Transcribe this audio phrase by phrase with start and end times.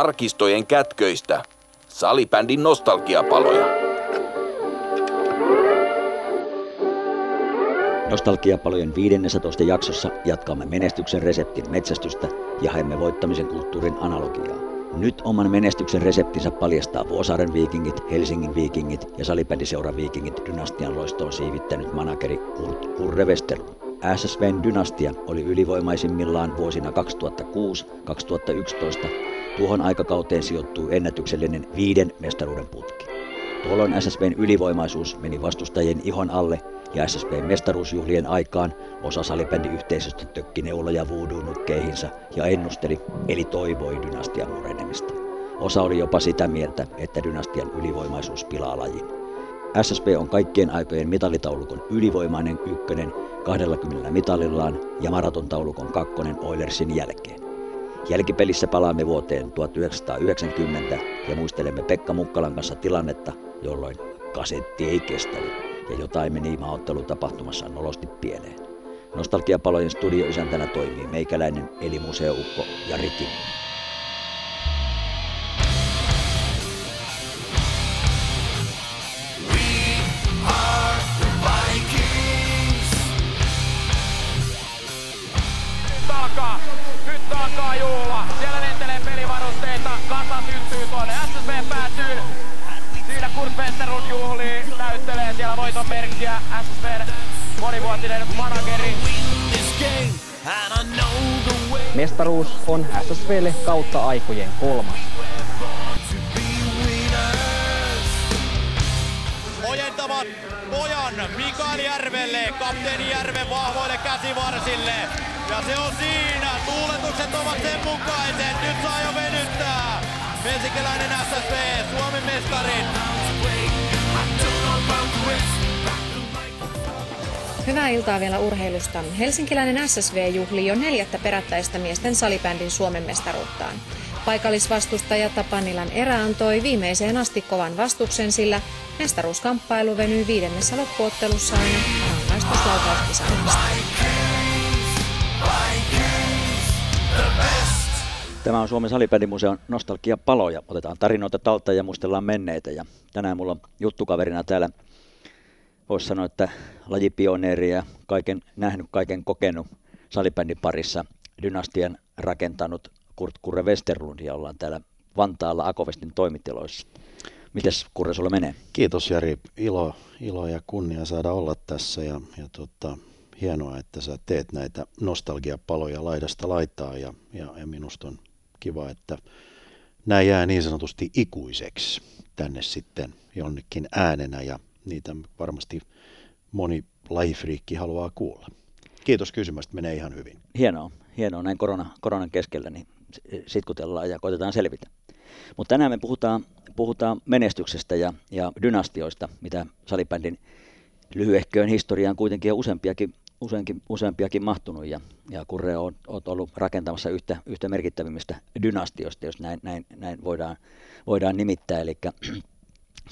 [0.00, 1.42] arkistojen kätköistä.
[1.88, 3.66] Salibändin nostalgiapaloja.
[8.10, 12.28] Nostalgiapalojen 15 jaksossa jatkamme menestyksen reseptin metsästystä
[12.60, 14.56] ja haemme voittamisen kulttuurin analogiaa.
[14.96, 21.92] Nyt oman menestyksen reseptinsä paljastaa Vuosaaren viikingit, Helsingin viikingit ja salibändiseura viikingit dynastian loistoon siivittänyt
[21.92, 23.74] manakeri Kurt Kurre Westerlund.
[24.16, 29.29] SSVn dynastia oli ylivoimaisimmillaan vuosina 2006-2011.
[29.60, 33.06] Tuohon aikakauteen sijoittuu ennätyksellinen viiden mestaruuden putki.
[33.62, 36.60] Tuolloin SSVn ylivoimaisuus meni vastustajien ihon alle
[36.94, 45.14] ja SSVn mestaruusjuhlien aikaan osa salibändiyhteisöstä tökki neuloja voodoo-nukkeihinsa ja ennusteli, eli toivoi dynastian murenemista.
[45.58, 49.04] Osa oli jopa sitä mieltä, että dynastian ylivoimaisuus pilaa lajin.
[49.82, 53.12] SSP on kaikkien aikojen mitalitaulukon ylivoimainen ykkönen
[53.44, 57.49] 20 mitalillaan ja maratontaulukon kakkonen Oilersin jälkeen.
[58.08, 60.98] Jälkipelissä palaamme vuoteen 1990
[61.28, 63.96] ja muistelemme Pekka Mukkalan kanssa tilannetta, jolloin
[64.34, 65.52] kasetti ei kestänyt
[65.90, 68.56] ja jotain meni maaottelutapahtumassa nolosti pieleen.
[69.14, 73.44] Nostalgiapalojen studioisäntänä toimii meikäläinen eli museoukko Jari Kimmo.
[94.08, 96.32] Juhlii, näyttelee siellä voiton merkkiä.
[96.62, 96.88] SSV
[97.60, 98.96] monivuotinen manageri.
[101.94, 104.96] Mestaruus on SSVlle kautta aikojen kolmas.
[109.64, 110.26] ojentavat
[110.70, 114.94] pojan Mikael Järvelle, kapteeni Järven vahvoille käsivarsille.
[115.50, 120.00] Ja se on siinä, tuuletukset ovat sen mukaiset, nyt saa jo venyttää.
[120.44, 121.54] Helsinkiläinen SSV,
[121.90, 123.19] Suomen mestarit.
[127.66, 129.02] Hyvää iltaa vielä urheilusta.
[129.18, 133.74] Helsinkiläinen SSV juhlii jo neljättä perättäistä miesten salibändin Suomen mestaruuttaan.
[134.24, 138.60] Paikallisvastustaja Tapanilan erä antoi viimeiseen asti kovan vastuksen, sillä
[138.98, 141.78] mestaruuskamppailu venyi viidennessä loppuottelussa aina
[142.20, 143.58] rangaistuslaukauskisailusta.
[148.44, 150.62] Tämä on Suomen salibändimuseon nostalgiapaloja.
[150.68, 152.70] Otetaan tarinoita talteen ja muistellaan menneitä.
[152.70, 154.68] Ja tänään mulla on juttukaverina täällä,
[155.90, 156.48] voisi sanoa, että
[156.86, 159.66] lajipioneeri ja kaiken nähnyt, kaiken kokenut
[160.10, 161.04] salibändin parissa
[161.42, 164.80] dynastian rakentanut Kurt Kurre Westerlund ja ollaan täällä
[165.16, 166.86] Vantaalla Akovestin toimitiloissa.
[167.52, 168.54] Mites Kurre sulla menee?
[168.72, 172.98] Kiitos Jari, ilo, ilo ja kunnia saada olla tässä ja, ja tota,
[173.40, 178.18] hienoa, että sä teet näitä nostalgiapaloja laidasta laitaa ja, ja, ja minusta on
[178.60, 179.18] kiva, että
[180.06, 182.02] nämä jää niin sanotusti ikuiseksi
[182.36, 184.58] tänne sitten jonnekin äänenä ja
[184.90, 185.80] niitä varmasti
[186.52, 188.48] moni lajifriikki haluaa kuulla.
[189.04, 190.38] Kiitos kysymästä, menee ihan hyvin.
[190.58, 192.86] Hienoa, hienoa näin korona, koronan keskellä, niin
[193.46, 194.90] sitkutellaan ja koitetaan selvitä.
[195.56, 196.44] Mutta tänään me puhutaan,
[196.76, 200.38] puhutaan menestyksestä ja, ja dynastioista, mitä salibändin
[201.14, 204.86] lyhyehköön historiaan kuitenkin on useampiakin, useinkin, useampiakin mahtunut.
[204.86, 205.00] Ja,
[205.30, 210.56] ja Kurre on, on ollut rakentamassa yhtä, yhtä merkittävimmistä dynastioista, jos näin, näin, näin voidaan,
[211.06, 211.80] voidaan nimittää.
[211.80, 211.98] Eli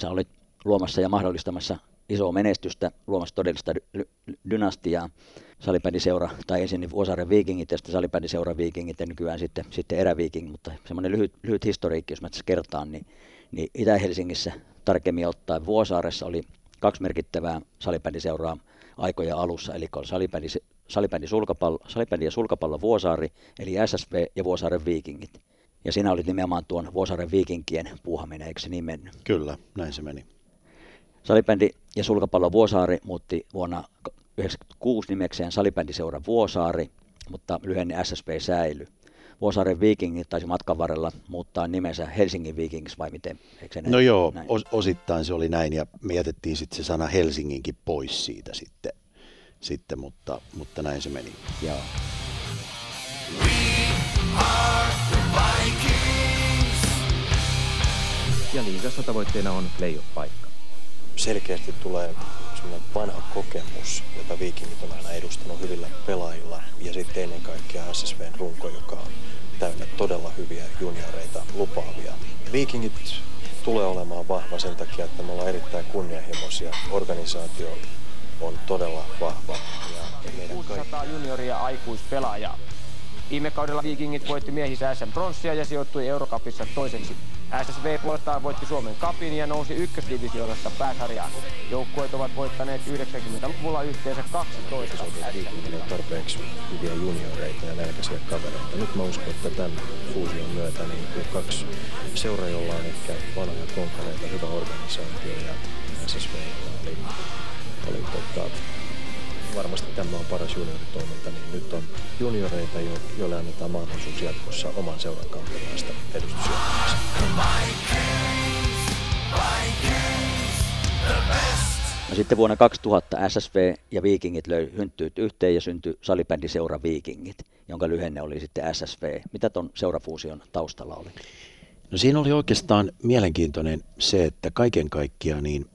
[0.01, 0.27] sä olit
[0.65, 1.77] luomassa ja mahdollistamassa
[2.09, 4.09] isoa menestystä, luomassa todellista dy-
[4.49, 5.09] dynastiaa.
[5.59, 10.51] Salibändiseura, tai ensin niin Vuosaaren viikingit ja sitten salibändiseura viikingit ja nykyään sitten, sitten eräviikingit,
[10.51, 13.05] mutta semmoinen lyhyt, lyhyt historiikki, jos mä tässä kertaan, niin,
[13.51, 14.51] niin Itä-Helsingissä
[14.85, 16.41] tarkemmin ottaen Vuosaaressa oli
[16.79, 18.57] kaksi merkittävää salibändiseuraa
[18.97, 19.87] aikojen alussa, eli
[20.87, 25.41] salibändi, sulkapallo, salibändi ja sulkapallo Vuosaari, eli SSV ja Vuosaaren viikingit.
[25.85, 29.13] Ja siinä oli nimenomaan tuon Vuosaaren viikinkien puuhaminen, eikö se niin mennyt?
[29.23, 30.25] Kyllä, näin se meni.
[31.23, 36.91] Salibändi ja sulkapallo Vuosaari muutti vuonna 1996 nimekseen salibändiseura Vuosaari,
[37.29, 38.87] mutta lyhenne SSP säilyi.
[39.41, 43.39] Vuosaaren viikingit taisi matkan varrella muuttaa nimensä Helsingin viikingiksi vai miten?
[43.61, 44.45] Eikö No joo, näin?
[44.49, 48.91] os, osittain se oli näin ja me jätettiin sitten se sana Helsinginkin pois siitä sitten,
[49.61, 51.33] sitten mutta, mutta näin se meni.
[51.61, 51.77] Joo.
[58.53, 60.48] Ja liigassa tavoitteena on playoff-paikka.
[61.19, 62.15] Selkeästi tulee
[62.55, 66.61] semmoinen vanha kokemus, jota viikingit on aina edustanut hyvillä pelaajilla.
[66.81, 69.11] Ja sitten ennen kaikkea SSVn runko, joka on
[69.59, 72.13] täynnä todella hyviä junioreita lupaavia.
[72.51, 72.93] Viikingit
[73.63, 76.71] tulee olemaan vahva sen takia, että me ollaan erittäin kunnianhimoisia.
[76.91, 77.77] Organisaatio
[78.41, 79.53] on todella vahva.
[79.95, 82.57] Ja meidän kaikki 600 junioria aikuispelaajaa.
[83.29, 87.15] Viime kaudella Vikingit voitti miehissä SM Bronssia ja sijoittui Eurocupissa toiseksi.
[87.49, 91.31] SSV puolestaan voitti Suomen kapin ja nousi ykkösdivisioonasta pääsarjaan.
[91.71, 96.39] Joukkueet ovat voittaneet 90-luvulla yhteensä 12 Vikingillä on tarpeeksi
[96.71, 98.75] hyviä junioreita ja nälkäisiä kavereita.
[98.75, 99.71] Nyt mä uskon, että tämän
[100.13, 101.65] fuusion myötä niin kaksi
[102.15, 105.53] seuraa, jolla on ehkä vanhoja konkareita, hyvä organisaatio ja
[106.07, 106.33] SSV
[106.83, 106.97] oli,
[107.87, 108.49] oli tota,
[109.59, 111.83] varmasti tämä on paras junioritoiminta, niin nyt on
[112.19, 112.79] junioreita,
[113.17, 115.93] joille annetaan mahdollisuus jatkossa oman seuran kautta päästä
[122.09, 127.37] No sitten vuonna 2000 SSV ja Vikingit löi hynttyyt yhteen ja syntyi salibändi seura Vikingit,
[127.67, 129.19] jonka lyhenne oli sitten SSV.
[129.33, 131.09] Mitä tuon seurafuusion taustalla oli?
[131.91, 135.65] No siinä oli oikeastaan mielenkiintoinen se, että kaiken kaikkiaan niin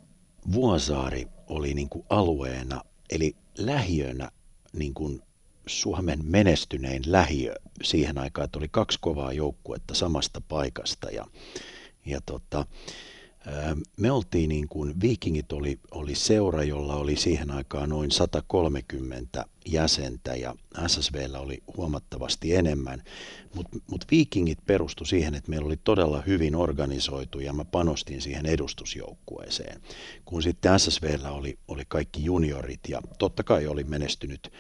[0.52, 4.30] Vuosaari oli niin kuin alueena, eli lähiönä
[4.72, 5.22] niin kuin
[5.66, 11.26] Suomen menestynein lähiö siihen aikaan, että oli kaksi kovaa joukkuetta samasta paikasta ja,
[12.06, 12.66] ja tota,
[13.96, 20.34] me oltiin niin kuin, Vikingit oli, oli seura, jolla oli siihen aikaan noin 130 jäsentä
[20.34, 20.54] ja
[20.86, 23.02] SSVllä oli huomattavasti enemmän,
[23.54, 28.46] mutta mut Vikingit perustui siihen, että meillä oli todella hyvin organisoitu ja mä panostin siihen
[28.46, 29.80] edustusjoukkueeseen,
[30.24, 34.52] kun sitten SSVllä oli, oli kaikki juniorit ja totta kai oli menestynyt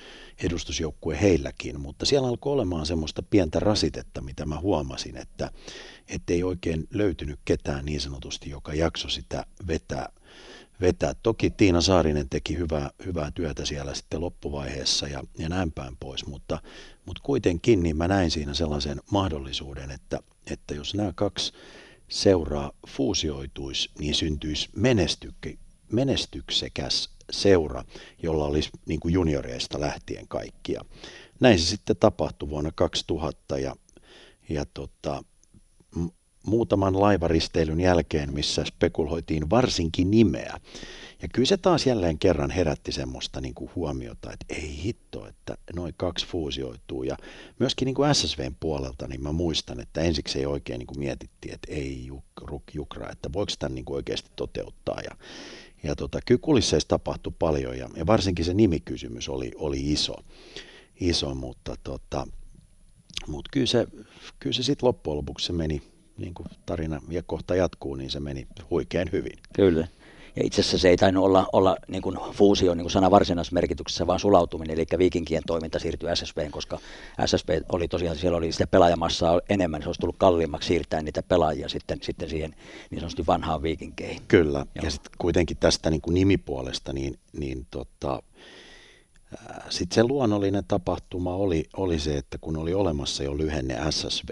[0.44, 5.50] edustusjoukkue heilläkin, mutta siellä alkoi olemaan semmoista pientä rasitetta, mitä mä huomasin, että
[6.28, 10.12] ei oikein löytynyt ketään niin sanotusti, joka jakso sitä vetää.
[10.80, 11.14] vetää.
[11.22, 16.26] Toki Tiina Saarinen teki hyvää, hyvää työtä siellä sitten loppuvaiheessa ja, ja näin päin pois,
[16.26, 16.58] mutta,
[17.06, 20.18] mutta kuitenkin niin mä näin siinä sellaisen mahdollisuuden, että,
[20.50, 21.52] että jos nämä kaksi
[22.08, 25.58] seuraa fuusioituisi, niin syntyisi menestykke,
[25.92, 27.84] menestyksekäs seura,
[28.22, 30.84] jolla olisi niin kuin junioreista lähtien kaikkia.
[31.40, 33.76] Näin se sitten tapahtui vuonna 2000 ja,
[34.48, 35.24] ja tota,
[36.46, 40.60] muutaman laivaristeilyn jälkeen, missä spekuloitiin varsinkin nimeä.
[41.22, 45.58] Ja kyllä se taas jälleen kerran herätti semmoista niin kuin huomiota, että ei hitto, että
[45.74, 47.02] noin kaksi fuusioituu.
[47.02, 47.16] Ja
[47.58, 51.54] myöskin niin kuin SSVn puolelta, niin mä muistan, että ensiksi ei oikein niin kuin mietittiin,
[51.54, 55.00] että ei juk, ruk, jukra, että voiko tämän niin kuin oikeasti toteuttaa.
[55.00, 55.16] Ja,
[55.82, 60.14] ja tota, kyllä kulisseissa tapahtui paljon ja, ja varsinkin se nimikysymys oli, oli iso,
[61.00, 62.26] iso mutta, tota,
[63.26, 63.86] mutta kyllä se,
[64.38, 65.82] kyllä se sitten loppujen lopuksi se meni,
[66.18, 69.38] niin kuin tarina ja kohta jatkuu, niin se meni huikein hyvin.
[69.52, 69.88] Kyllä.
[70.36, 73.54] Ja itse asiassa se ei tainnut olla, olla niin kuin fuusio niin kuin sana varsinaisessa
[73.54, 76.78] merkityksessä, vaan sulautuminen, eli viikinkien toiminta siirtyi SSVn, koska
[77.26, 81.68] SSV oli tosiaan, siellä oli sitä pelaajamassaa enemmän, se olisi tullut kalliimmaksi siirtää niitä pelaajia
[81.68, 82.54] sitten, sitten siihen
[82.90, 84.22] niin sanotusti vanhaan viikinkeihin.
[84.28, 84.84] Kyllä, Joo.
[84.84, 88.22] ja sitten kuitenkin tästä niin kuin nimipuolesta, niin, niin tota,
[89.70, 94.28] sitten se luonnollinen tapahtuma oli, oli se, että kun oli olemassa jo lyhenne SSV,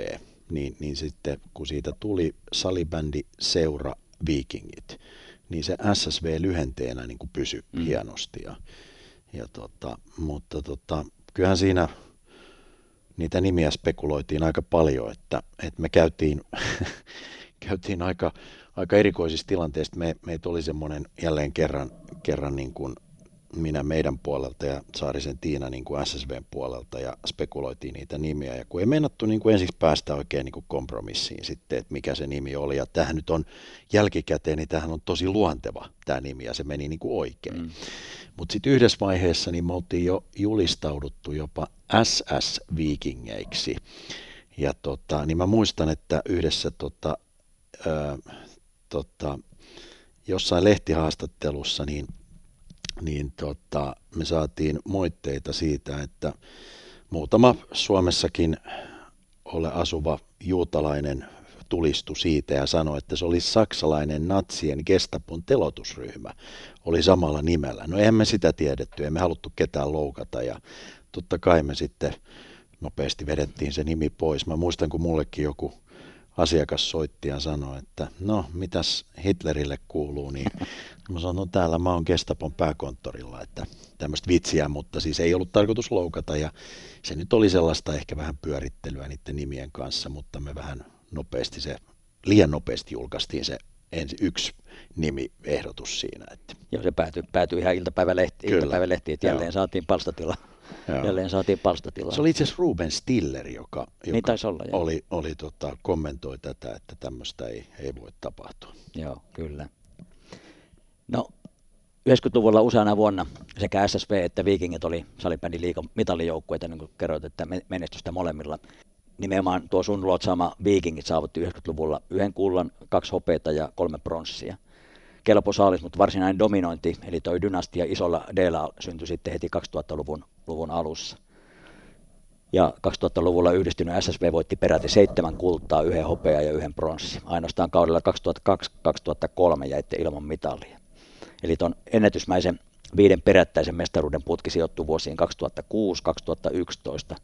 [0.55, 3.95] niin, niin sitten kun siitä tuli salibändi seura
[4.27, 5.01] Vikingit,
[5.49, 7.83] niin se SSV lyhenteenä niin kuin pysyi mm.
[7.83, 8.41] hienosti.
[8.45, 8.57] Ja,
[9.33, 11.05] ja tota, mutta tota,
[11.35, 11.89] kyllähän siinä
[13.17, 16.41] niitä nimiä spekuloitiin aika paljon, että, että me käytiin,
[17.69, 18.33] käytiin aika,
[18.77, 19.97] aika erikoisissa tilanteissa.
[19.97, 21.91] Me, meitä oli semmoinen jälleen kerran,
[22.23, 22.95] kerran niin kuin
[23.57, 28.57] minä meidän puolelta ja Saarisen Tiina niin kuin SSVn puolelta ja spekuloitiin niitä nimiä.
[28.57, 32.15] Ja kun ei meinattu niin kuin ensiksi päästä oikein niin kuin kompromissiin sitten, että mikä
[32.15, 32.77] se nimi oli.
[32.77, 33.45] Ja tämähän nyt on
[33.93, 37.63] jälkikäteen, niin tämähän on tosi luonteva tämä nimi ja se meni niin kuin oikein.
[37.63, 37.71] Mm.
[38.37, 41.67] Mutta sitten yhdessä vaiheessa niin me oltiin jo julistauduttu jopa
[42.03, 43.77] SS-viikingeiksi.
[44.57, 47.19] Ja tota, niin mä muistan, että yhdessä tota,
[47.87, 48.19] ää,
[48.89, 49.39] tota,
[50.27, 52.07] jossain lehtihaastattelussa niin–
[53.01, 56.33] niin tota, me saatiin moitteita siitä, että
[57.11, 58.57] muutama Suomessakin
[59.45, 61.25] ole asuva juutalainen
[61.69, 66.31] tulistu siitä ja sanoi, että se oli saksalainen natsien Gestapon telotusryhmä,
[66.85, 67.85] oli samalla nimellä.
[67.87, 70.61] No eihän me sitä tiedetty, emme haluttu ketään loukata ja
[71.13, 72.15] totta kai me sitten
[72.81, 74.47] nopeasti vedettiin se nimi pois.
[74.47, 75.75] Mä muistan, kun mullekin joku
[76.37, 80.47] asiakas soitti ja sanoi, että no mitäs Hitlerille kuuluu, niin
[81.11, 83.67] mä sanoin, no täällä mä oon Gestapon pääkonttorilla, että
[83.99, 86.53] tämmöistä vitsiä, mutta siis ei ollut tarkoitus loukata ja
[87.03, 91.77] se nyt oli sellaista ehkä vähän pyörittelyä niiden nimien kanssa, mutta me vähän nopeasti se,
[92.27, 93.59] liian nopeasti julkaistiin se
[93.93, 94.53] ensi yksi
[94.97, 96.25] nimiehdotus siinä.
[96.33, 96.55] Että.
[96.73, 99.53] Joo, se päätyi, päätyi ihan iltapäivälehtiin, iltapäivälehtiin että jälleen Joo.
[99.53, 100.37] saatiin palstatila.
[100.89, 101.05] Joo.
[101.05, 102.15] Jälleen saatiin palstatilaa.
[102.15, 106.75] Se oli itse asiassa Ruben Stiller, joka, joka niin olla, oli, oli tota, kommentoi tätä,
[106.77, 108.73] että tämmöistä ei, ei voi tapahtua.
[108.95, 109.69] Joo, kyllä.
[111.09, 111.29] No,
[112.11, 113.27] 90-luvulla useana vuonna
[113.59, 118.59] sekä SSV että Vikingit oli salibändin liikan mitalijoukkueita, niin kuin kerroit, että menestystä molemmilla.
[119.19, 124.57] Nimenomaan tuo sun luotsaama Vikingit saavutti 90-luvulla yhden kullan, kaksi hopeita ja kolme pronssia.
[125.25, 128.39] Kelpo saalis, mutta varsinainen dominointi, eli toi dynastia isolla d
[128.81, 131.17] syntyi sitten heti 2000-luvun luvun alussa.
[132.53, 137.21] Ja 2000-luvulla yhdistynyt SSV voitti peräti seitsemän kultaa, yhden hopea ja yhden pronssi.
[137.25, 138.01] Ainoastaan kaudella
[139.65, 140.79] 2002-2003 jäitte ilman mitalia.
[141.43, 142.61] Eli tuon ennätysmäisen
[142.97, 145.17] viiden perättäisen mestaruuden putki sijoittuu vuosiin
[147.13, 147.17] 2006-2011.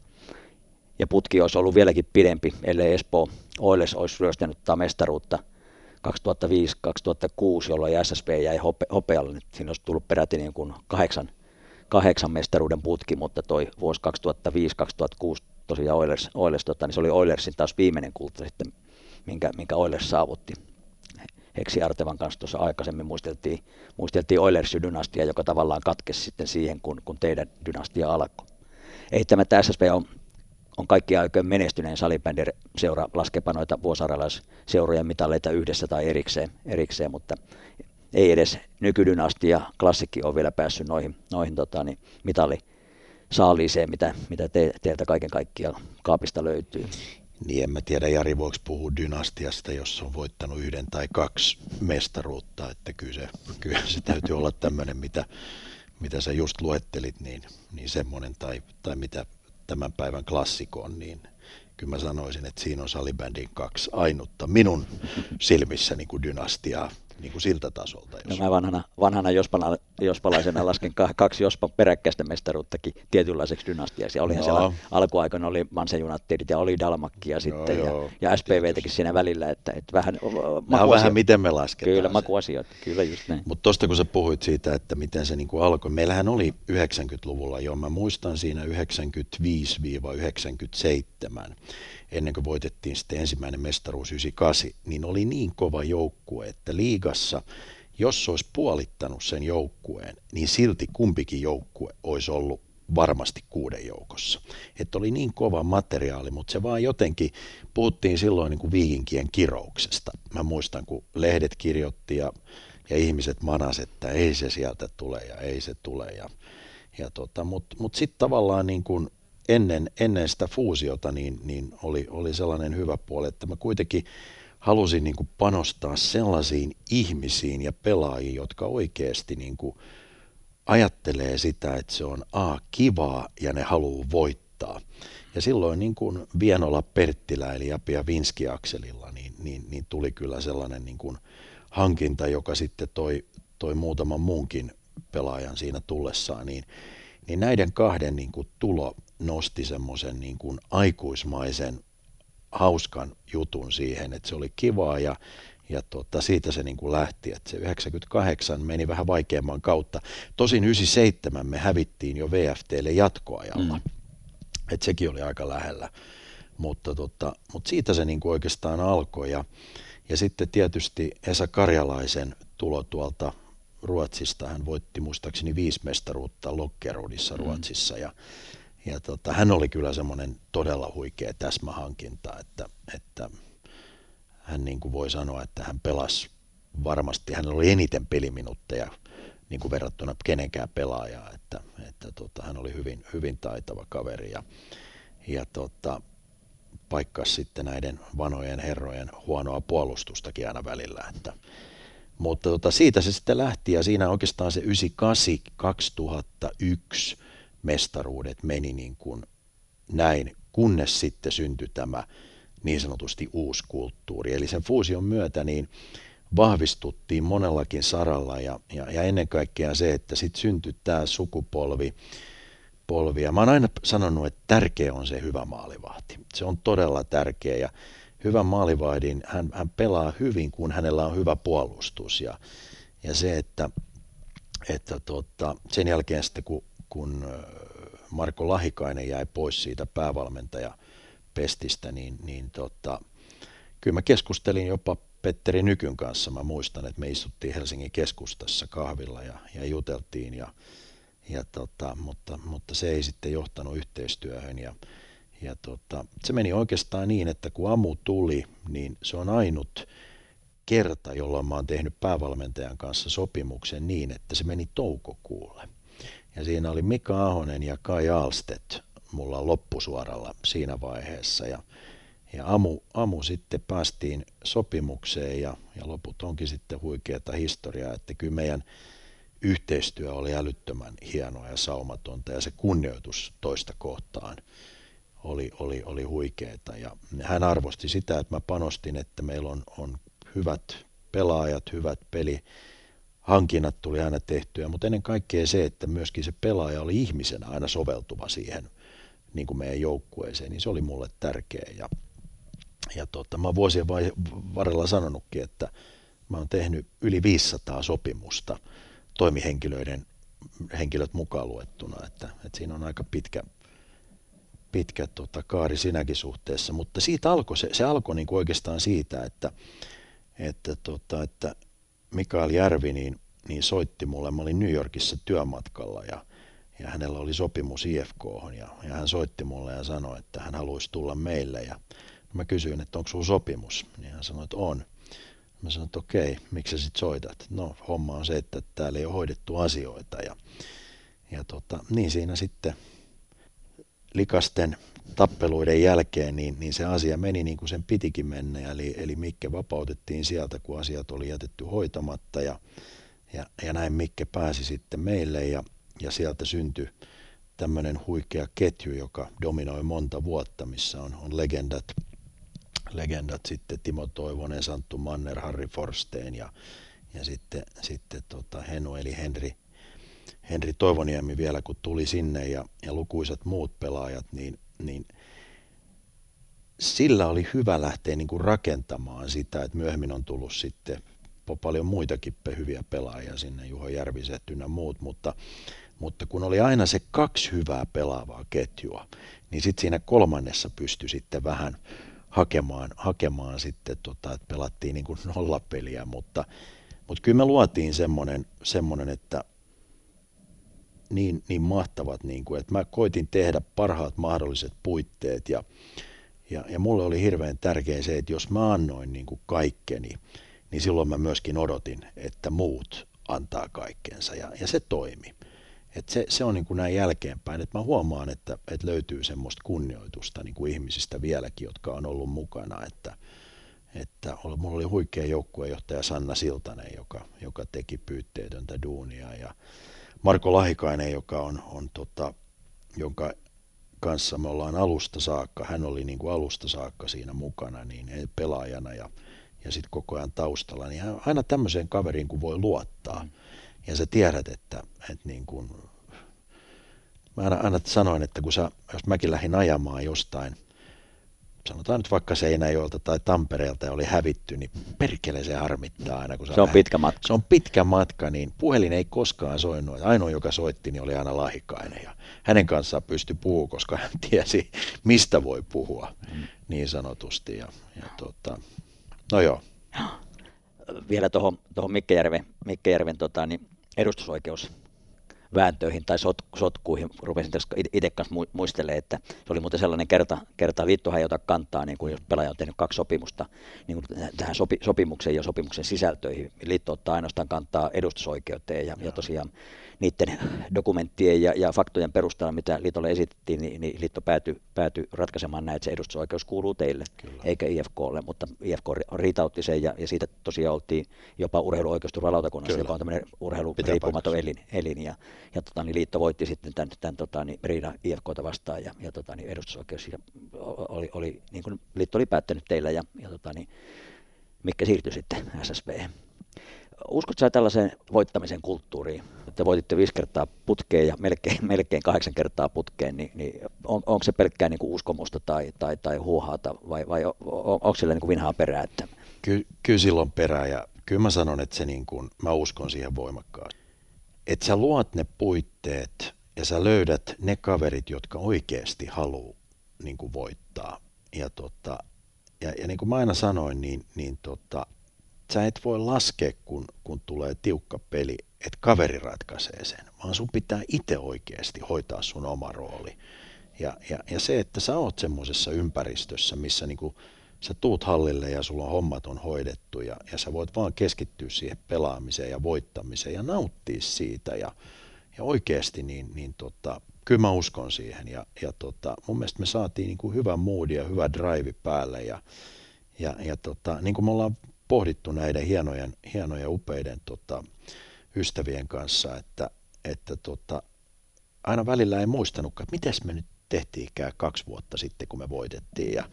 [0.99, 3.27] Ja putki olisi ollut vieläkin pidempi, ellei Espoo
[3.59, 5.39] Oiles olisi ryöstänyt mestaruutta
[6.07, 9.31] 2005-2006, jolloin SSV jäi hope, hopealle.
[9.33, 11.29] Niin siinä olisi tullut peräti niin kuin kahdeksan,
[11.89, 14.01] kahdeksan mestaruuden putki, mutta toi vuosi
[15.35, 18.73] 2005-2006 tosiaan Oilers, Oilers tota, niin se oli Oilersin taas viimeinen kulta sitten,
[19.25, 20.53] minkä, minkä Oilers saavutti.
[21.57, 23.63] Heksi Artevan kanssa tuossa aikaisemmin muisteltiin,
[23.97, 28.47] muisteltiin Oilersin dynastia, joka tavallaan katkesi sitten siihen, kun, kun teidän dynastia alkoi.
[29.11, 30.05] Eittämättä SSV on,
[30.79, 32.45] on kaikki aikojen menestyneen salibändin
[32.77, 37.35] seura laskepa noita vuosaralaisseurojen mitaleita yhdessä tai erikseen, erikseen mutta
[38.13, 42.57] ei edes nykydynastia klassikki on vielä päässyt noihin, noihin tota, niin mitali
[43.31, 46.85] saaliiseen, mitä, mitä te, teiltä kaiken kaikkiaan kaapista löytyy.
[47.45, 52.71] Niin en mä tiedä, Jari voiko puhua dynastiasta, jos on voittanut yhden tai kaksi mestaruutta,
[52.71, 55.25] että kyllä se, kyllä se täytyy olla tämmöinen, mitä,
[55.99, 59.25] mitä sä just luettelit, niin, niin semmoinen, tai, tai mitä
[59.69, 61.21] tämän päivän klassikko on, niin
[61.77, 64.85] kyllä mä sanoisin, että siinä on salibändin kaksi ainutta minun
[65.41, 68.17] silmissä niin kuin dynastiaa niin kuin siltä tasolta.
[68.17, 68.39] Jos...
[68.39, 74.19] No mä vanhana, vanhana jospana, jospalaisena lasken kaksi Jospan peräkkäistä mestaruuttakin tietynlaiseksi dynastiaksi.
[74.19, 74.43] Olihan no.
[74.43, 79.13] siellä alkuaikana oli Mansen Unitedit ja oli Dalmakkia sitten no, joo, ja, ja SPVtäkin siinä
[79.13, 79.49] välillä.
[79.49, 80.33] Että, että vähän, on
[80.69, 81.95] vähän miten me lasketaan.
[81.95, 83.41] Kyllä, makuasioita, kyllä just näin.
[83.45, 85.91] Mutta tuosta kun sä puhuit siitä, että miten se niin kuin alkoi.
[85.91, 88.69] Meillähän oli 90-luvulla jo, mä muistan siinä 95-97
[92.11, 97.41] ennen kuin voitettiin sitten ensimmäinen mestaruus 98, niin oli niin kova joukkue, että liigassa,
[97.99, 102.61] jos olisi puolittanut sen joukkueen, niin silti kumpikin joukkue olisi ollut
[102.95, 104.41] varmasti kuuden joukossa.
[104.79, 107.31] Että oli niin kova materiaali, mutta se vaan jotenkin,
[107.73, 110.11] puhuttiin silloin niin kuin viikinkien kirouksesta.
[110.33, 112.33] Mä muistan, kun lehdet kirjoitti ja,
[112.89, 116.07] ja ihmiset manas, että ei se sieltä tule ja ei se tule.
[116.07, 116.29] Ja,
[116.97, 119.09] ja tota, Mutta mut sitten tavallaan niin kuin
[119.49, 124.05] ennen, ennen sitä fuusiota niin, niin oli, oli sellainen hyvä puoli, että mä kuitenkin
[124.59, 129.75] halusin niin kuin panostaa sellaisiin ihmisiin ja pelaajiin, jotka oikeasti niin kuin
[130.65, 134.81] ajattelee sitä, että se on A, kivaa ja ne haluaa voittaa.
[135.35, 140.41] Ja silloin niin kuin Vienola Perttilä eli Apia Vinski Akselilla, niin, niin, niin tuli kyllä
[140.41, 141.17] sellainen niin kuin
[141.69, 143.25] hankinta, joka sitten toi,
[143.59, 144.71] toi muutaman muunkin
[145.11, 146.63] pelaajan siinä tullessaan, niin,
[147.27, 151.79] niin näiden kahden niin kuin tulo nosti semmoisen niin kuin aikuismaisen
[152.51, 155.15] hauskan jutun siihen, että se oli kivaa ja,
[155.69, 160.01] ja tota, siitä se niin kuin lähti, että se 98 meni vähän vaikeamman kautta.
[160.37, 163.91] Tosin 97 me hävittiin jo VFTlle jatkoajalla, mm.
[164.71, 165.89] että sekin oli aika lähellä,
[166.57, 169.45] mutta, tota, mutta siitä se niin kuin oikeastaan alkoi ja,
[170.09, 173.33] ja sitten tietysti Esa Karjalaisen tulo tuolta
[173.81, 177.43] Ruotsista, hän voitti muistaakseni viisi mestaruutta Lokkerudissa mm.
[177.43, 178.13] Ruotsissa ja
[178.85, 183.29] ja tota, hän oli kyllä semmoinen todella huikea täsmähankinta, että, että
[184.39, 186.29] hän niin kuin voi sanoa, että hän pelasi
[186.83, 188.91] varmasti, hän oli eniten peliminuutteja
[189.49, 194.43] niin kuin verrattuna kenenkään pelaajaa, että, että tota, hän oli hyvin, hyvin taitava kaveri ja,
[195.27, 196.01] ja tota,
[196.89, 201.33] paikkasi sitten näiden vanhojen herrojen huonoa puolustustakin aina välillä, että,
[202.17, 204.63] mutta tota, siitä se sitten lähti ja siinä oikeastaan se 98-2001
[207.63, 209.23] mestaruudet meni niin kuin
[209.91, 212.03] näin, kunnes sitten syntyi tämä
[212.63, 214.33] niin sanotusti uusi kulttuuri.
[214.33, 215.69] Eli sen fuusion myötä niin
[216.35, 221.93] vahvistuttiin monellakin saralla ja, ja, ja ennen kaikkea se, että sitten syntyi tämä sukupolvi,
[222.87, 223.21] polvi.
[223.21, 226.19] Ja mä oon aina sanonut, että tärkeä on se hyvä maalivahti.
[226.33, 227.69] Se on todella tärkeä ja
[228.23, 232.21] hyvän maalivahdin, hän, hän pelaa hyvin, kun hänellä on hyvä puolustus.
[232.21, 232.39] Ja,
[233.03, 233.69] ja se, että,
[234.69, 237.25] että tota, sen jälkeen sitten kun kun
[238.11, 243.01] Marko Lahikainen jäi pois siitä päävalmentajapestistä, niin, niin tota,
[243.81, 246.31] kyllä mä keskustelin jopa Petteri Nykyn kanssa.
[246.31, 250.53] Mä muistan, että me istuttiin Helsingin keskustassa kahvilla ja, ja juteltiin, ja,
[251.29, 254.59] ja tota, mutta, mutta se ei sitten johtanut yhteistyöhön.
[254.59, 254.75] Ja,
[255.41, 259.87] ja tota, se meni oikeastaan niin, että kun Amu tuli, niin se on ainut
[260.65, 265.69] kerta, jolloin mä oon tehnyt päävalmentajan kanssa sopimuksen niin, että se meni toukokuulle.
[266.39, 268.79] Ja siinä oli Mika Ahonen ja Kai Alstedt
[269.11, 271.47] mulla loppusuoralla siinä vaiheessa.
[271.47, 271.63] Ja,
[272.33, 278.33] ja amu, amu sitten päästiin sopimukseen ja, ja loput onkin sitten huikeata historiaa, että kyllä
[278.33, 278.63] meidän
[279.41, 284.37] yhteistyö oli älyttömän hienoa ja saumatonta ja se kunnioitus toista kohtaan
[285.23, 286.77] oli, oli, oli huikeeta.
[286.77, 289.97] Ja hän arvosti sitä, että mä panostin, että meillä on, on
[290.35, 292.43] hyvät pelaajat, hyvät peli,
[293.29, 297.67] hankinnat tuli aina tehtyä, mutta ennen kaikkea se, että myöskin se pelaaja oli ihmisenä aina
[297.67, 298.69] soveltuva siihen
[299.33, 301.71] niin kuin meidän joukkueeseen, niin se oli mulle tärkeä.
[301.77, 301.89] Ja,
[302.95, 303.87] ja tota, mä oon vuosien
[304.55, 305.71] varrella sanonutkin, että
[306.29, 308.59] mä oon tehnyt yli 500 sopimusta
[309.17, 310.05] toimihenkilöiden
[310.79, 313.43] henkilöt mukaan luettuna, että, että siinä on aika pitkä,
[314.71, 319.51] pitkä tota, kaari sinäkin suhteessa, mutta siitä alkoi, se, se alkoi niin oikeastaan siitä, että,
[320.39, 321.55] että, tota, että
[322.11, 326.25] Mikael Järvi niin, niin soitti mulle, mä olin New Yorkissa työmatkalla ja,
[326.79, 328.23] ja hänellä oli sopimus IFK
[328.57, 331.79] ja, ja hän soitti mulle ja sanoi, että hän haluaisi tulla meille ja
[332.33, 334.85] mä kysyin, että onko sulla sopimus, niin hän sanoi, että on.
[335.61, 337.47] Mä sanoin, että okei, miksi sä sit soitat?
[337.49, 340.35] No homma on se, että täällä ei ole hoidettu asioita ja,
[341.31, 342.75] ja tota, niin siinä sitten
[344.13, 344.77] likasten
[345.15, 348.71] tappeluiden jälkeen, niin, niin se asia meni niin kuin sen pitikin mennä.
[348.71, 352.59] Eli, eli Mikke vapautettiin sieltä, kun asiat oli jätetty hoitamatta ja,
[353.33, 355.63] ja, ja näin Mikke pääsi sitten meille ja,
[356.01, 356.89] ja sieltä syntyi
[357.57, 361.85] tämmöinen huikea ketju, joka dominoi monta vuotta, missä on, on legendat,
[362.91, 366.49] legendat sitten Timo Toivonen, Santtu Manner, Harry Forstein ja,
[367.13, 369.55] ja sitten, sitten tota Henu eli Henri,
[370.49, 375.05] Henri Toivoniemi vielä kun tuli sinne ja, ja lukuisat muut pelaajat, niin, niin
[376.79, 381.03] sillä oli hyvä lähteä niin kuin rakentamaan sitä, että myöhemmin on tullut sitten
[381.61, 385.35] paljon muitakin hyviä pelaajia sinne, Juho Järviset ynnä muut, mutta,
[385.99, 389.07] mutta kun oli aina se kaksi hyvää pelaavaa ketjua,
[389.51, 391.77] niin sitten siinä kolmannessa pystyi sitten vähän
[392.29, 396.45] hakemaan, hakemaan sitten, tota, että pelattiin niin kuin nollapeliä, mutta,
[397.07, 399.43] mutta kyllä me luotiin semmoinen, semmoinen että
[401.09, 405.63] niin, niin mahtavat, niin kuin, että mä koitin tehdä parhaat mahdolliset puitteet ja,
[406.49, 410.09] ja, ja mulle oli hirveän tärkeä se, että jos mä annoin niin kuin kaikkeni,
[410.71, 415.35] niin silloin mä myöskin odotin, että muut antaa kaikkensa ja, ja se toimi.
[415.95, 419.61] Et se, se on niin kuin näin jälkeenpäin, että mä huomaan, että, että löytyy semmoista
[419.65, 423.17] kunnioitusta niin kuin ihmisistä vieläkin, jotka on ollut mukana, että,
[423.95, 429.53] että mulla oli huikea joukkuejohtaja Sanna Siltanen, joka, joka teki pyytteetöntä duunia ja
[430.21, 432.33] Marko Lahikainen, joka on, on tota,
[432.97, 433.33] jonka
[433.99, 438.93] kanssa me ollaan alusta saakka, hän oli niin kuin alusta saakka siinä mukana niin pelaajana
[438.93, 439.09] ja,
[439.65, 443.27] ja sitten koko ajan taustalla, niin aina tämmöiseen kaveriin kun voi luottaa.
[443.87, 445.69] Ja sä tiedät, että, että niin kuin,
[447.37, 450.55] mä aina, aina sanoin, että kun sä, jos mäkin lähdin ajamaan jostain–
[451.67, 456.37] sanotaan nyt vaikka Seinäjoelta tai Tampereelta ja oli hävitty, niin perkele se harmittaa aina.
[456.37, 456.73] Kun se on lähdet.
[456.73, 457.19] pitkä matka.
[457.25, 460.01] Se on pitkä matka, niin puhelin ei koskaan soinut.
[460.01, 464.71] Ainoa, joka soitti, niin oli aina Lahikainen ja hänen kanssaan pystyi puhumaan, koska hän tiesi,
[465.03, 466.43] mistä voi puhua mm.
[466.67, 467.57] niin sanotusti.
[467.57, 468.59] Ja, ja tota,
[469.31, 469.61] no joo.
[471.09, 473.67] Vielä tuohon Mikke Järven, Mikke Järven tota, niin
[473.97, 474.71] edustusoikeus
[475.55, 477.09] vääntöihin tai sot, sotkuihin.
[477.23, 481.39] Rupesin tässä itse kanssa muistelemaan, että se oli muuten sellainen kerta, kerta liittohan ei ota
[481.39, 483.45] kantaa, niin kuin jos pelaaja on tehnyt kaksi sopimusta
[483.87, 486.51] niin kuin tähän sopi, sopimukseen ja sopimuksen sisältöihin.
[486.63, 489.51] Liitto ottaa ainoastaan kantaa edustusoikeuteen ja, ja tosiaan
[489.99, 490.39] niiden
[490.75, 495.75] dokumenttien ja, ja faktojen perusteella, mitä liitolle esitettiin, niin, niin liitto päätyi, päätyi ratkaisemaan näin,
[495.75, 497.43] että se edustusoikeus kuuluu teille, Kyllä.
[497.43, 501.05] eikä IFKlle, mutta IFK riitautti sen ja, ja siitä tosiaan oltiin
[501.37, 505.15] jopa urheiluoikeusturvalautakunnassa, joka on tämmöinen urheiluriippumaton elin, elin ja,
[505.55, 509.11] ja tota, niin liitto voitti sitten tämän, tämän tota, niin riidan IFKta vastaan ja, ja
[509.11, 510.19] tota, niin edustusoikeus ja
[510.89, 513.67] oli, oli, niin kuin liitto oli päättänyt teillä ja, ja tota, niin,
[514.63, 515.89] mikä siirtyi sitten SSV.
[517.07, 522.69] Uskotko sä tällaiseen voittamisen kulttuuriin, että voititte viisi kertaa putkeen ja melkein, melkein kahdeksan kertaa
[522.69, 527.07] putkeen, niin, niin on, onko se pelkkää niin kuin uskomusta tai, tai, tai huuhaata vai,
[527.07, 527.33] vai on,
[527.65, 528.83] onko sillä niin kuin vinhaa perää?
[528.83, 529.07] Että...
[529.41, 533.15] Ky, kyllä silloin perää ja kyllä mä sanon, että se niin kuin, mä uskon siihen
[533.15, 533.79] voimakkaasti.
[534.47, 539.55] Että sä luot ne puitteet ja sä löydät ne kaverit, jotka oikeasti haluaa
[540.03, 540.99] niin kuin voittaa.
[541.35, 541.97] Ja, tota,
[542.61, 544.85] ja, ja niin kuin mä aina sanoin, niin, niin tota,
[545.53, 550.47] sä et voi laskea, kun, kun tulee tiukka peli, että kaveri ratkaisee sen, vaan sun
[550.53, 553.17] pitää itse oikeasti hoitaa sun oma rooli.
[553.79, 557.15] Ja, ja, ja se, että sä oot semmoisessa ympäristössä, missä niinku
[557.61, 561.49] sä tuut hallille ja sulla on hommat on hoidettu ja, ja sä voit vaan keskittyä
[561.49, 564.71] siihen pelaamiseen ja voittamiseen ja nauttia siitä ja,
[565.37, 569.65] ja oikeasti niin, niin tota, kyllä mä uskon siihen ja, ja tota, mun mielestä me
[569.65, 572.41] saatiin niin kuin hyvä moodi ja hyvä drive päälle ja,
[573.19, 574.57] ja, ja tota, niin kuin me ollaan
[574.89, 577.63] pohdittu näiden hienojen, hienojen upeiden tota,
[578.35, 579.69] ystävien kanssa, että,
[580.05, 580.83] että tota,
[581.63, 586.13] aina välillä ei muistanutkaan, että miten me nyt tehtiinkään kaksi vuotta sitten, kun me voitettiin
[586.13, 586.29] ja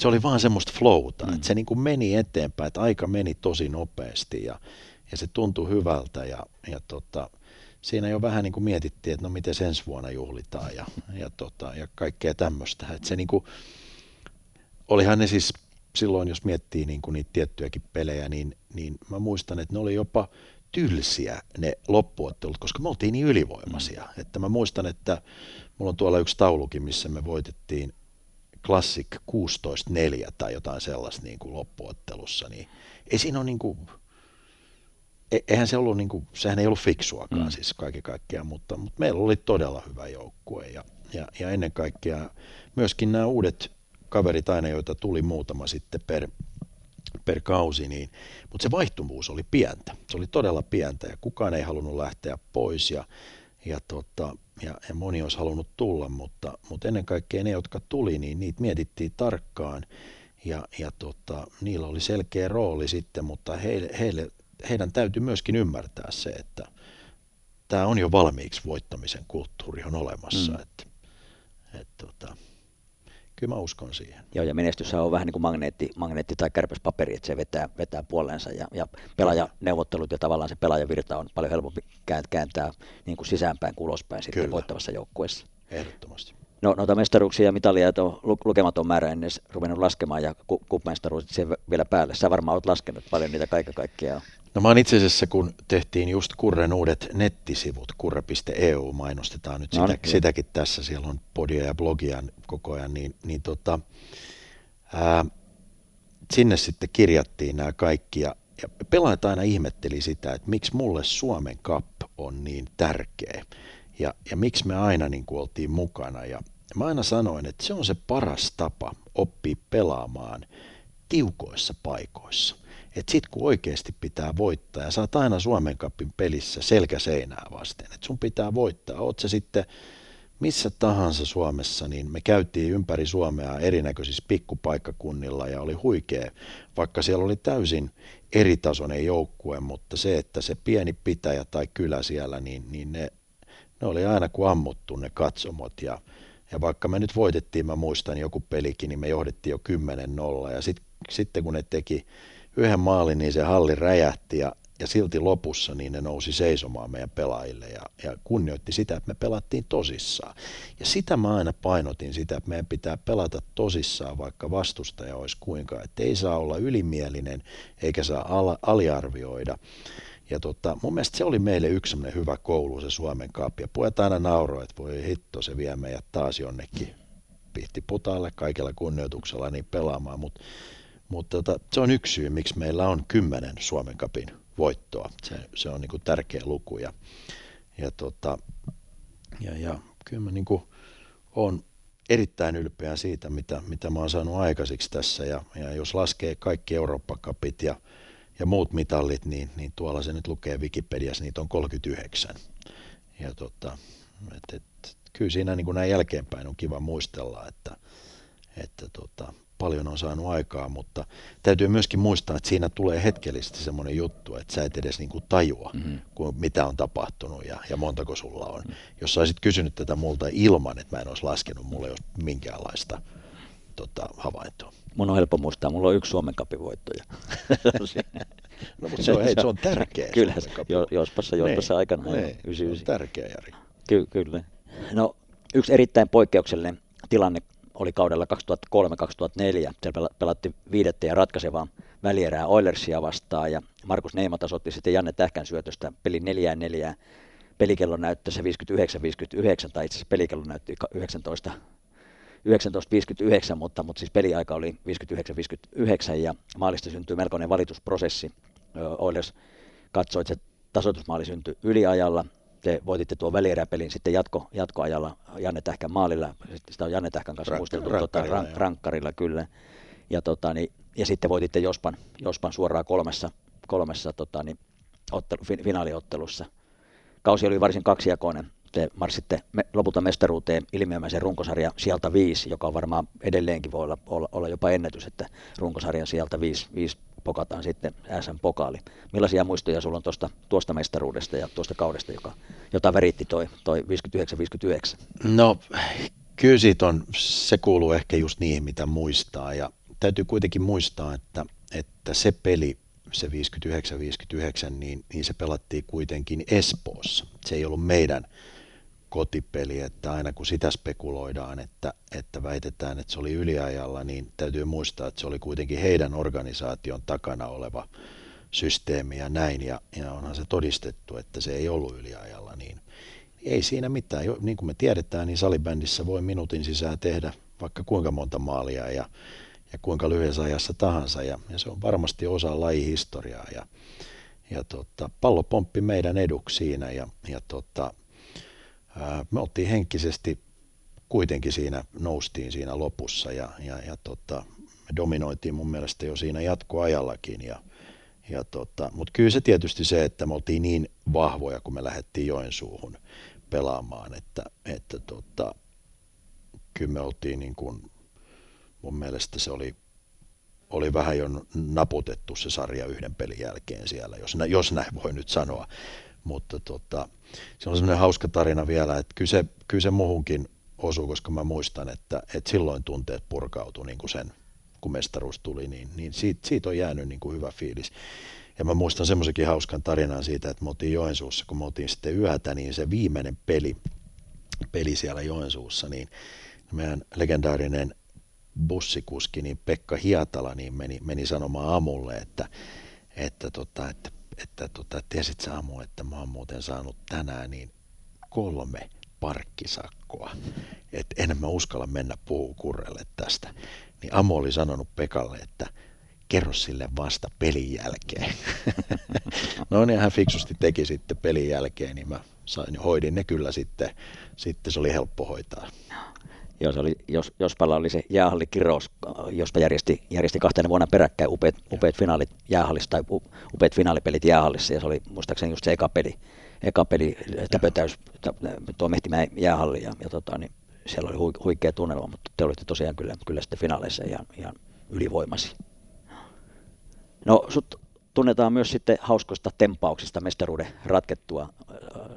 [0.00, 1.34] se oli vaan semmoista flowta, mm.
[1.34, 4.60] että se niin kuin meni eteenpäin, että aika meni tosi nopeasti ja,
[5.10, 7.30] ja se tuntui hyvältä ja, ja tota,
[7.82, 11.72] siinä jo vähän niin kuin mietittiin, että no miten ensi vuonna juhlitaan ja, ja, tota,
[11.76, 12.86] ja kaikkea tämmöistä.
[12.94, 13.44] Että se niin kuin,
[14.88, 15.52] olihan ne siis
[15.96, 19.94] silloin, jos miettii niin kuin niitä tiettyjäkin pelejä, niin, niin mä muistan, että ne oli
[19.94, 20.28] jopa
[20.72, 24.02] tylsiä ne loppuottelut, koska me oltiin niin ylivoimaisia.
[24.02, 24.20] Mm.
[24.20, 25.22] Että mä muistan, että
[25.78, 27.92] mulla on tuolla yksi taulukin, missä me voitettiin
[28.66, 32.68] Classic 16-4 tai jotain sellaista niin kuin loppuottelussa, niin
[33.10, 33.78] ei siinä ole niin kuin,
[35.32, 37.50] e, eihän se ollut, niin kuin, sehän ei ollut fiksuakaan mm.
[37.50, 42.30] siis kaiken kaikkiaan, mutta, mutta meillä oli todella hyvä joukkue ja, ja, ja ennen kaikkea
[42.76, 43.75] myöskin nämä uudet
[44.16, 46.28] kaverit aina, joita tuli muutama sitten per,
[47.24, 48.10] per kausi, niin,
[48.52, 49.96] mutta se vaihtuvuus oli pientä.
[50.10, 53.04] Se oli todella pientä ja kukaan ei halunnut lähteä pois ja,
[53.64, 58.18] ja, tota, ja, ja moni olisi halunnut tulla, mutta, mutta ennen kaikkea ne, jotka tuli,
[58.18, 59.86] niin niitä mietittiin tarkkaan
[60.44, 64.30] ja, ja tota, niillä oli selkeä rooli sitten, mutta heille, heille,
[64.68, 66.68] heidän täytyy myöskin ymmärtää se, että
[67.68, 70.52] tämä on jo valmiiksi voittamisen kulttuuri on olemassa.
[70.52, 70.62] Mm.
[70.62, 70.84] Että,
[71.80, 72.36] et, tota,
[73.36, 74.24] kyllä mä uskon siihen.
[74.34, 78.02] Joo, ja menestys on vähän niin kuin magneetti, magneetti tai kärpäspaperi, että se vetää, vetää
[78.02, 81.80] puoleensa ja, ja pelaajaneuvottelut ja tavallaan se pelaajavirta on paljon helpompi
[82.30, 82.70] kääntää
[83.06, 84.52] niin kuin sisäänpäin kuin ulospäin sitten kyllä.
[84.52, 85.46] voittavassa joukkueessa.
[85.70, 86.34] Ehdottomasti.
[86.62, 90.34] No noita mestaruuksia ja mitalia on lukematon määrä ennen ruvennut laskemaan ja
[90.68, 92.14] kuppmestaruudet siihen vielä päälle.
[92.14, 94.20] Sä varmaan olet laskenut paljon niitä kaiken kaikkiaan.
[94.56, 100.46] No mä itse asiassa, kun tehtiin just Kurren uudet nettisivut, kurre.eu mainostetaan nyt sitä, sitäkin
[100.52, 103.78] tässä, siellä on podia ja blogia koko ajan, niin, niin tota,
[104.94, 105.24] ää,
[106.34, 111.58] sinne sitten kirjattiin nämä kaikki ja, ja pelaajat aina ihmetteli sitä, että miksi mulle Suomen
[111.58, 111.86] Cup
[112.18, 113.44] on niin tärkeä
[113.98, 116.24] ja, ja miksi me aina niin kuin oltiin mukana.
[116.24, 116.40] Ja
[116.76, 120.46] mä aina sanoin, että se on se paras tapa oppia pelaamaan
[121.08, 122.65] tiukoissa paikoissa
[122.96, 128.06] että sit kun oikeasti pitää voittaa ja saat aina Suomen kapin pelissä selkäseinää vasten, että
[128.06, 129.64] sun pitää voittaa, oot se sitten
[130.40, 136.30] missä tahansa Suomessa, niin me käytiin ympäri Suomea erinäköisissä pikkupaikkakunnilla ja oli huikea,
[136.76, 137.90] vaikka siellä oli täysin
[138.32, 143.08] eritasoinen joukkue, mutta se, että se pieni pitäjä tai kylä siellä, niin, niin ne,
[143.80, 145.82] ne oli aina kuin ammuttu ne katsomot.
[145.82, 145.98] Ja,
[146.52, 149.60] ja vaikka me nyt voitettiin, mä muistan joku pelikin, niin me johdettiin jo
[150.48, 150.80] 10-0 ja sit,
[151.10, 152.06] sitten kun ne teki
[152.56, 157.10] yhden maalin, niin se halli räjähti ja, ja silti lopussa niin ne nousi seisomaan meidän
[157.10, 160.34] pelaajille ja, ja kunnioitti sitä, että me pelattiin tosissaan.
[160.80, 165.82] Ja sitä mä aina painotin sitä, että meidän pitää pelata tosissaan, vaikka vastustaja olisi kuinka,
[165.82, 167.42] että ei saa olla ylimielinen
[167.82, 169.58] eikä saa al- aliarvioida.
[170.30, 173.62] Ja tota, mun mielestä se oli meille yksi hyvä koulu, se Suomen kaappi.
[173.62, 176.94] Ja pojat aina nauroi, että voi hitto, se vie meidät taas jonnekin
[177.52, 180.40] pihtiputaalle kaikella kunnioituksella niin pelaamaan, mutta
[181.08, 185.10] mutta tota, se on yksi syy, miksi meillä on kymmenen Suomen kapin voittoa.
[185.22, 186.78] Se, se on niin tärkeä luku.
[186.78, 186.92] Ja,
[187.78, 188.38] ja, tota,
[189.40, 190.44] ja, ja kyllä mä niin
[191.34, 191.64] olen
[192.08, 195.24] erittäin ylpeä siitä, mitä, mitä mä oon saanut aikaiseksi tässä.
[195.24, 197.80] Ja, ja jos laskee kaikki Eurooppa-kapit ja,
[198.38, 202.34] ja muut mitallit, niin, niin tuolla se nyt lukee Wikipediassa, niitä on 39.
[203.20, 203.78] Ja tota,
[204.36, 207.76] et, et, kyllä siinä niin näin jälkeenpäin on kiva muistella, että,
[208.56, 211.04] että tota, paljon on saanut aikaa, mutta
[211.42, 215.24] täytyy myöskin muistaa, että siinä tulee hetkellisesti semmoinen juttu, että sä et edes niin kuin
[215.28, 215.98] tajua, mm-hmm.
[216.14, 218.60] kuin mitä on tapahtunut ja, ja montako sulla on.
[218.60, 218.74] Mm-hmm.
[219.00, 222.04] Jos sä olisit kysynyt tätä multa ilman, että mä en olisi laskenut, mulle ei olisi
[222.22, 223.00] minkäänlaista
[223.76, 224.72] tota, havaintoa.
[224.96, 227.04] Mun on helppo muistaa, mulla on yksi Suomen kapivoittoja.
[228.82, 230.08] no mutta se on, hei, se on tärkeä.
[230.08, 230.34] Kyllä,
[230.68, 232.12] jo, jospassa, jospassa ne, aikana.
[232.12, 233.52] Ne, se on tärkeä, Jari.
[233.88, 234.44] Ky- kyllä.
[234.92, 235.16] No,
[235.54, 237.40] yksi erittäin poikkeuksellinen tilanne
[237.78, 239.72] oli kaudella 2003-2004.
[239.82, 241.66] Siellä pelattiin viidettä ja ratkaisevaa
[242.02, 246.94] välierää Oilersia vastaan ja Markus Neima tasoitti sitten Janne Tähkän syötöstä pelin 4 4
[247.58, 248.44] Pelikello näytti se 59-59
[249.72, 251.50] tai itse asiassa pelikello näytti 19
[252.46, 254.78] 19.59, mutta, mutta siis peliaika oli
[256.12, 258.32] 59-59 ja maalista syntyi melkoinen valitusprosessi.
[258.98, 259.34] Oilers
[259.92, 260.40] katsoi, että se
[260.72, 262.24] tasoitusmaali syntyi yliajalla
[262.60, 266.34] te voititte tuon välieräpelin sitten jatko, jatkoajalla Janne Tähkän maalilla.
[266.70, 269.46] Sitä on Janne Tähkän kanssa muisteltu rankkarilla, tota, rank, rankkarilla kyllä.
[270.10, 273.30] ja, tota, niin, ja sitten voititte Jospan, Jospan suoraan kolmessa,
[273.66, 274.58] kolmessa tota, niin,
[275.12, 276.44] ottelu, finaaliottelussa.
[277.22, 278.52] Kausi oli varsin kaksijakoinen.
[278.72, 284.28] Te marssitte me, lopulta mestaruuteen ilmiömäisen runkosarja sieltä viisi, joka varmaan edelleenkin voi olla, olla,
[284.32, 285.26] olla jopa ennätys, että
[285.58, 288.78] runkosarjan sieltä viisi, viisi pokataan sitten SM-pokaali.
[289.12, 292.32] Millaisia muistoja sulla on tuosta, tuosta mestaruudesta ja tuosta kaudesta, joka,
[292.72, 293.84] jota väritti toi, toi 59-59?
[295.24, 295.58] No
[296.36, 299.54] kyllä on, se kuuluu ehkä just niihin, mitä muistaa.
[299.54, 302.78] Ja täytyy kuitenkin muistaa, että, että se peli,
[303.12, 303.30] se 59-59,
[304.70, 307.26] niin, niin se pelattiin kuitenkin Espoossa.
[307.46, 308.26] Se ei ollut meidän
[309.08, 314.64] kotipeli, että aina kun sitä spekuloidaan, että, että väitetään, että se oli yliajalla, niin täytyy
[314.64, 317.88] muistaa, että se oli kuitenkin heidän organisaation takana oleva
[318.50, 322.80] systeemi ja näin, ja, ja onhan se todistettu, että se ei ollut yliajalla, niin
[323.42, 324.24] ei siinä mitään.
[324.40, 329.08] Niin kuin me tiedetään, niin salibändissä voi minuutin sisään tehdä vaikka kuinka monta maalia ja,
[329.72, 333.66] ja kuinka lyhyessä ajassa tahansa, ja, ja se on varmasti osa lajihistoriaa, ja,
[334.50, 337.94] ja tota, pallo pomppi meidän eduksi siinä, ja, ja tota,
[339.30, 340.38] me oltiin henkisesti
[341.08, 346.40] kuitenkin siinä, noustiin siinä lopussa ja, ja, ja tota, me dominoitiin mun mielestä jo siinä
[346.40, 347.42] jatkoajallakin.
[347.42, 347.62] Ja,
[348.28, 352.26] ja tota, Mutta kyllä se tietysti se, että me oltiin niin vahvoja, kun me lähdettiin
[352.26, 352.98] Joensuuhun
[353.50, 355.54] pelaamaan, että, että tota,
[356.74, 357.90] kyllä me oltiin niin kuin,
[358.82, 359.76] mun mielestä se oli,
[360.70, 365.28] oli vähän jo naputettu se sarja yhden pelin jälkeen siellä, jos, jos näin voi nyt
[365.28, 365.68] sanoa.
[366.26, 367.08] Mutta tota,
[367.58, 369.44] se on semmoinen hauska tarina vielä, että kyllä se,
[369.78, 374.32] se muhunkin osuu, koska mä muistan, että, että silloin tunteet purkautui niin kuin sen,
[374.80, 377.92] kun mestaruus tuli, niin, niin siitä, siitä on jäänyt niin kuin hyvä fiilis.
[378.58, 382.18] Ja mä muistan semmoisenkin hauskan tarinan siitä, että me oltiin Joensuussa, kun me oltiin sitten
[382.18, 383.76] yötä, niin se viimeinen peli,
[384.72, 386.08] peli siellä Joensuussa, niin
[386.72, 387.94] meidän legendaarinen
[388.68, 392.48] bussikuski, niin Pekka Hiatala, niin meni, meni sanomaan Amulle, että,
[393.16, 397.70] että, tota, että että tota, tiesit sä Amu, että mä oon muuten saanut tänään niin
[398.30, 400.30] kolme parkkisakkoa,
[400.92, 403.54] että en mä uskalla mennä puukurrelle tästä.
[404.02, 405.66] Niin Amu oli sanonut Pekalle, että
[406.28, 408.34] kerro sille vasta pelin jälkeen.
[409.70, 413.90] no niin, hän fiksusti teki sitten pelin jälkeen, niin mä sain, hoidin ne kyllä sitten,
[414.36, 415.68] sitten se oli helppo hoitaa
[416.60, 418.90] jos, oli, jos, jospalla oli se jäähallikirous,
[419.30, 423.02] jospa järjesti, järjesti kahtena vuonna peräkkäin upeat, upeat finaalit jäähallissa tai
[423.54, 426.14] upeat finaalipelit jäähallissa ja se oli muistaakseni just se eka peli,
[426.62, 427.16] eka peli
[427.50, 427.98] täpötäys
[428.78, 430.50] tuo Mehtimäen jäähalli ja, ja tota, niin
[430.86, 434.54] siellä oli huikea tunnelma, mutta te olitte tosiaan kyllä, kyllä sitten finaaleissa ihan, ihan
[434.90, 435.56] ylivoimasi.
[437.24, 437.80] No sut
[438.16, 441.48] tunnetaan myös sitten hauskoista tempauksista mestaruuden ratkettua.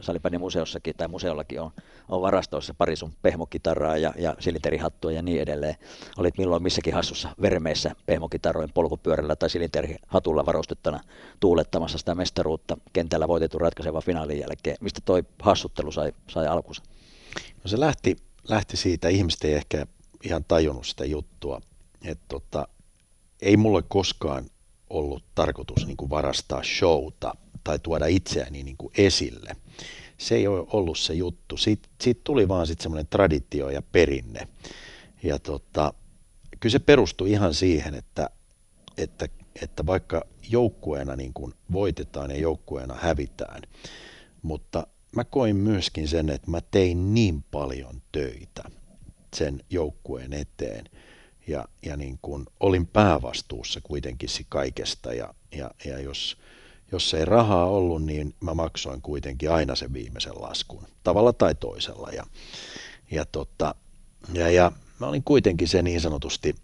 [0.02, 1.72] Salibändin museossakin tai museollakin on,
[2.10, 5.76] on varastoissa pari sun pehmokitaraa ja, ja silinterihattua ja niin edelleen.
[6.18, 11.00] Olit milloin missäkin hassussa vermeissä pehmokitarrojen polkupyörällä tai silinterihatulla varustettuna
[11.40, 14.78] tuulettamassa sitä mestaruutta kentällä voitetun ratkaiseva finaalin jälkeen.
[14.82, 16.84] Mistä toi hassuttelu sai, sai alkunsa?
[17.64, 18.18] No se lähti,
[18.50, 19.86] lähti siitä, ihmiset ei ehkä
[20.24, 21.62] ihan tajunnut sitä juttua,
[22.06, 22.68] että tota,
[23.42, 24.46] ei mulle koskaan
[24.90, 29.56] ollut tarkoitus niin kuin varastaa showta tai tuoda itseäni niin kuin esille.
[30.18, 31.58] Se ei ole ollut se juttu.
[31.58, 34.48] Siitä, siitä tuli vaan sitten semmoinen traditio ja perinne.
[35.24, 35.94] Ja tota,
[36.60, 38.30] kyllä se perustui ihan siihen, että,
[38.98, 39.28] että,
[39.62, 43.62] että vaikka joukkueena niin kuin voitetaan ja joukkueena hävitään,
[44.42, 48.64] mutta mä koin myöskin sen, että mä tein niin paljon töitä
[49.36, 50.86] sen joukkueen eteen–
[51.50, 56.38] ja, ja niin kuin olin päävastuussa kuitenkin kaikesta ja, ja, ja jos,
[56.92, 62.10] jos ei rahaa ollut, niin mä maksoin kuitenkin aina sen viimeisen laskun, tavalla tai toisella.
[62.10, 62.26] Ja,
[63.12, 63.76] ja, tota,
[64.34, 66.56] ja, ja mä olin kuitenkin se niin sanotusti,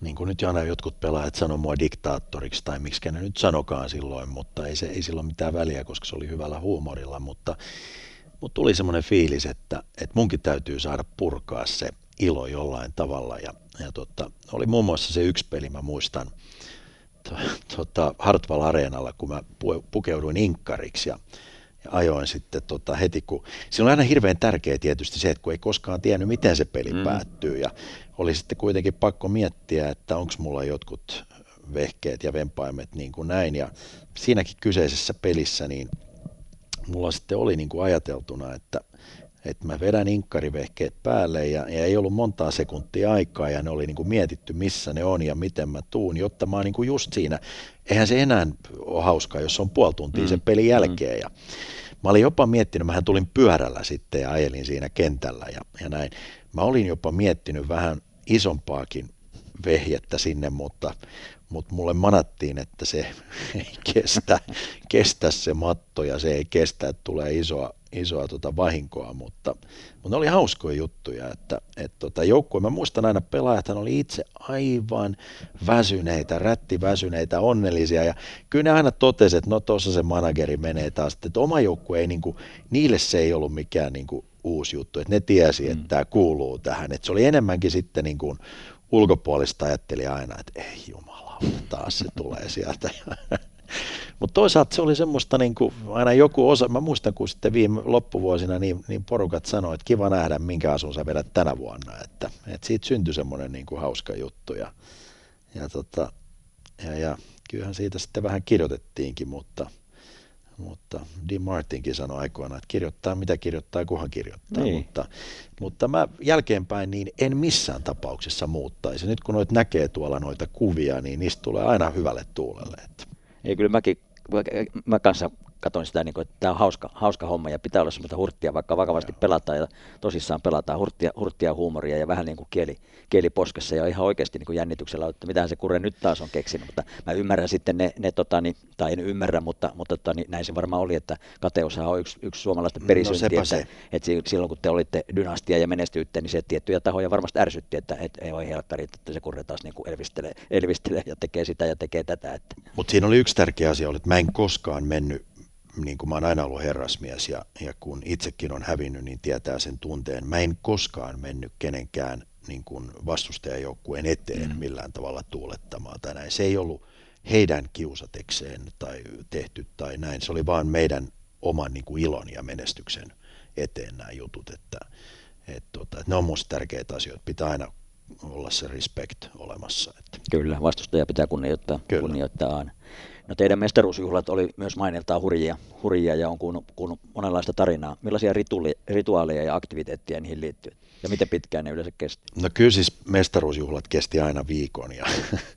[0.00, 4.28] niin kuin nyt aina jotkut pelaajat sanoi mua diktaattoriksi tai miksi ne nyt sanokaan silloin,
[4.28, 7.56] mutta ei, se, ei silloin mitään väliä, koska se oli hyvällä huumorilla, mutta,
[8.40, 13.38] mutta tuli semmoinen fiilis, että, että munkin täytyy saada purkaa se ilo jollain tavalla.
[13.38, 16.30] Ja, ja tota, oli muun muassa se yksi peli, mä muistan,
[17.76, 19.42] tota, Hartwall Areenalla, kun mä
[19.90, 21.18] pukeuduin inkkariksi ja,
[21.84, 25.52] ja ajoin sitten tota, heti, kun siinä on aina hirveän tärkeä tietysti se, että kun
[25.52, 27.04] ei koskaan tiennyt, miten se peli mm.
[27.04, 27.70] päättyy ja
[28.18, 31.24] oli sitten kuitenkin pakko miettiä, että onko mulla jotkut
[31.74, 33.68] vehkeet ja vempaimet niin kuin näin ja
[34.16, 35.88] siinäkin kyseisessä pelissä niin
[36.86, 38.80] mulla sitten oli niin kuin ajateltuna, että
[39.48, 43.86] että mä vedän inkkarivehkeet päälle ja, ja ei ollut montaa sekuntia aikaa ja ne oli
[43.86, 46.86] niin kuin mietitty missä ne on ja miten mä tuun, jotta mä oon niin kuin
[46.86, 47.38] just siinä.
[47.90, 48.46] Eihän se enää
[48.78, 50.28] ole hauskaa, jos on puoli tuntia mm.
[50.28, 51.20] sen pelin jälkeen mm.
[51.20, 51.30] ja
[52.04, 56.10] mä olin jopa miettinyt, mähän tulin pyörällä sitten ja ajelin siinä kentällä ja, ja näin.
[56.52, 59.10] Mä olin jopa miettinyt vähän isompaakin
[59.64, 60.94] vehjettä sinne, mutta,
[61.48, 62.98] mutta mulle manattiin, että se
[63.54, 64.40] ei kestä,
[64.88, 69.54] kestä se matto ja se ei kestä, että tulee isoa, isoa tota vahinkoa, mutta,
[69.92, 74.24] mutta ne oli hauskoja juttuja, että, että tota joukkue, mä muistan aina pelaajat, oli itse
[74.40, 75.16] aivan
[75.66, 78.14] väsyneitä, rättiväsyneitä, onnellisia ja
[78.50, 82.06] kyllä ne aina totesi, että no tuossa se manageri menee taas, että oma joukkue ei
[82.06, 82.36] niin kuin,
[82.70, 85.88] niille se ei ollut mikään niin kuin uusi juttu, että ne tiesi, että mm.
[85.88, 88.38] tämä kuuluu tähän, että se oli enemmänkin sitten niin kuin
[88.92, 92.90] ulkopuolista ajatteli aina, että ei jumala, taas se tulee sieltä.
[94.20, 97.80] Mutta toisaalta se oli semmoista niin kuin aina joku osa, mä muistan kun sitten viime
[97.84, 102.30] loppuvuosina niin, niin porukat sanoi, että kiva nähdä minkä asun sä vedät tänä vuonna, että,
[102.46, 104.72] että siitä syntyi semmoinen niin kuin hauska juttu ja,
[105.54, 106.12] ja, tota,
[106.84, 107.18] ja, ja
[107.50, 109.70] kyllähän siitä sitten vähän kirjoitettiinkin, mutta,
[110.56, 114.64] mutta Dean Martinkin sanoi aikoinaan, että kirjoittaa mitä kirjoittaa, kunhan kirjoittaa.
[114.64, 114.74] Niin.
[114.74, 115.04] Mutta,
[115.60, 119.06] mutta mä jälkeenpäin niin en missään tapauksessa muuttaisi.
[119.06, 122.76] Nyt kun noit näkee tuolla noita kuvia, niin niistä tulee aina hyvälle tuulelle.
[122.84, 123.17] Että.
[123.48, 123.96] Ei, kyllä mäkin,
[124.84, 127.90] mä kanssa katsoin sitä, niin kuin, että tämä on hauska, hauska homma ja pitää olla
[127.90, 129.20] semmoista hurttia, vaikka vakavasti Joo.
[129.20, 129.66] pelataan ja
[130.00, 132.76] tosissaan pelataan hurttia, hurttia huumoria ja vähän niin kuin kieli,
[133.10, 136.28] kieli poskessa ja ihan oikeasti niin kuin jännityksellä, että mitähän se kurre nyt taas on
[136.32, 140.14] keksinyt, mutta mä ymmärrän sitten ne, ne tota, niin, tai en ymmärrä, mutta, mutta tota,
[140.14, 143.66] niin, näin se varmaan oli, että kateushan on yksi, yksi suomalaisten perisynti, no, että, se.
[143.92, 147.96] että, silloin kun te olitte dynastia ja menestyitte, niin se tiettyjä tahoja varmasti ärsytti, että
[148.00, 151.66] et, ei ole helkkari, että se kurre taas niin kuin elvistelee, elvistelee ja tekee sitä
[151.66, 152.34] ja tekee tätä.
[152.34, 152.56] Että.
[152.76, 155.24] Mutta siinä oli yksi tärkeä asia, oli, että mä en koskaan mennyt
[155.76, 159.58] niin kuin mä oon aina ollut herrasmies ja, ja kun itsekin on hävinnyt, niin tietää
[159.58, 160.26] sen tunteen.
[160.26, 164.56] Mä en koskaan mennyt kenenkään niin kuin vastustajajoukkueen eteen mm.
[164.56, 166.30] millään tavalla tuulettamaan tai näin.
[166.30, 166.82] Se ei ollut
[167.30, 170.22] heidän kiusatekseen tai tehty tai näin.
[170.22, 171.08] Se oli vaan meidän
[171.42, 173.12] oman niin kuin ilon ja menestyksen
[173.56, 174.78] eteen nämä jutut, että,
[175.48, 177.22] että, tota, ne on minusta tärkeitä asioita.
[177.24, 177.72] Pitää aina
[178.22, 179.92] olla se respect olemassa.
[179.98, 180.18] Että.
[180.30, 182.00] Kyllä, vastustaja pitää kunnioittaa, Kyllä.
[182.00, 182.72] kunnioittaa aina.
[183.28, 187.96] No teidän mestaruusjuhlat oli myös mainiltaan hurjia, hurjia ja on kuunnut, kuunnut monenlaista tarinaa.
[188.02, 188.32] Millaisia
[188.88, 190.72] rituaaleja ja aktiviteetteja niihin liittyy?
[191.02, 192.22] Ja miten pitkään ne yleensä kesti?
[192.42, 195.04] No kyllä siis mestaruusjuhlat kesti aina viikon ja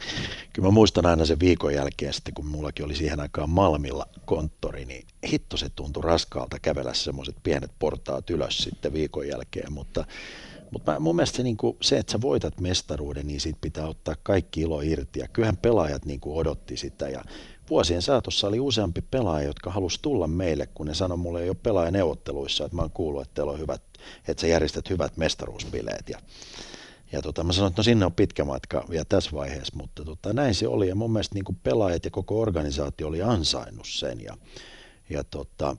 [0.53, 4.85] kyllä mä muistan aina sen viikon jälkeen sitten, kun mullakin oli siihen aikaan Malmilla konttori,
[4.85, 10.05] niin hitto se tuntui raskaalta kävellä semmoiset pienet portaat ylös sitten viikon jälkeen, mutta
[10.71, 14.15] mutta mun mielestä se, niin kuin, se, että sä voitat mestaruuden, niin siitä pitää ottaa
[14.23, 15.19] kaikki ilo irti.
[15.19, 17.09] Ja kyllähän pelaajat niin kuin odotti sitä.
[17.09, 17.23] Ja
[17.69, 22.65] vuosien saatossa oli useampi pelaaja, jotka halusi tulla meille, kun ne sanoi mulle jo pelaajaneuvotteluissa,
[22.65, 23.81] että mä oon kuullut, että teillä on hyvät,
[24.27, 26.09] että sä järjestät hyvät mestaruuspileet.
[26.09, 26.19] Ja,
[27.11, 30.33] ja tota, mä sanoin, että no sinne on pitkä matka vielä tässä vaiheessa, mutta tota,
[30.33, 30.87] näin se oli.
[30.87, 34.21] Ja mun mielestä niin pelaajat ja koko organisaatio oli ansainnut sen.
[34.21, 34.37] Ja,
[35.09, 35.77] ja tota,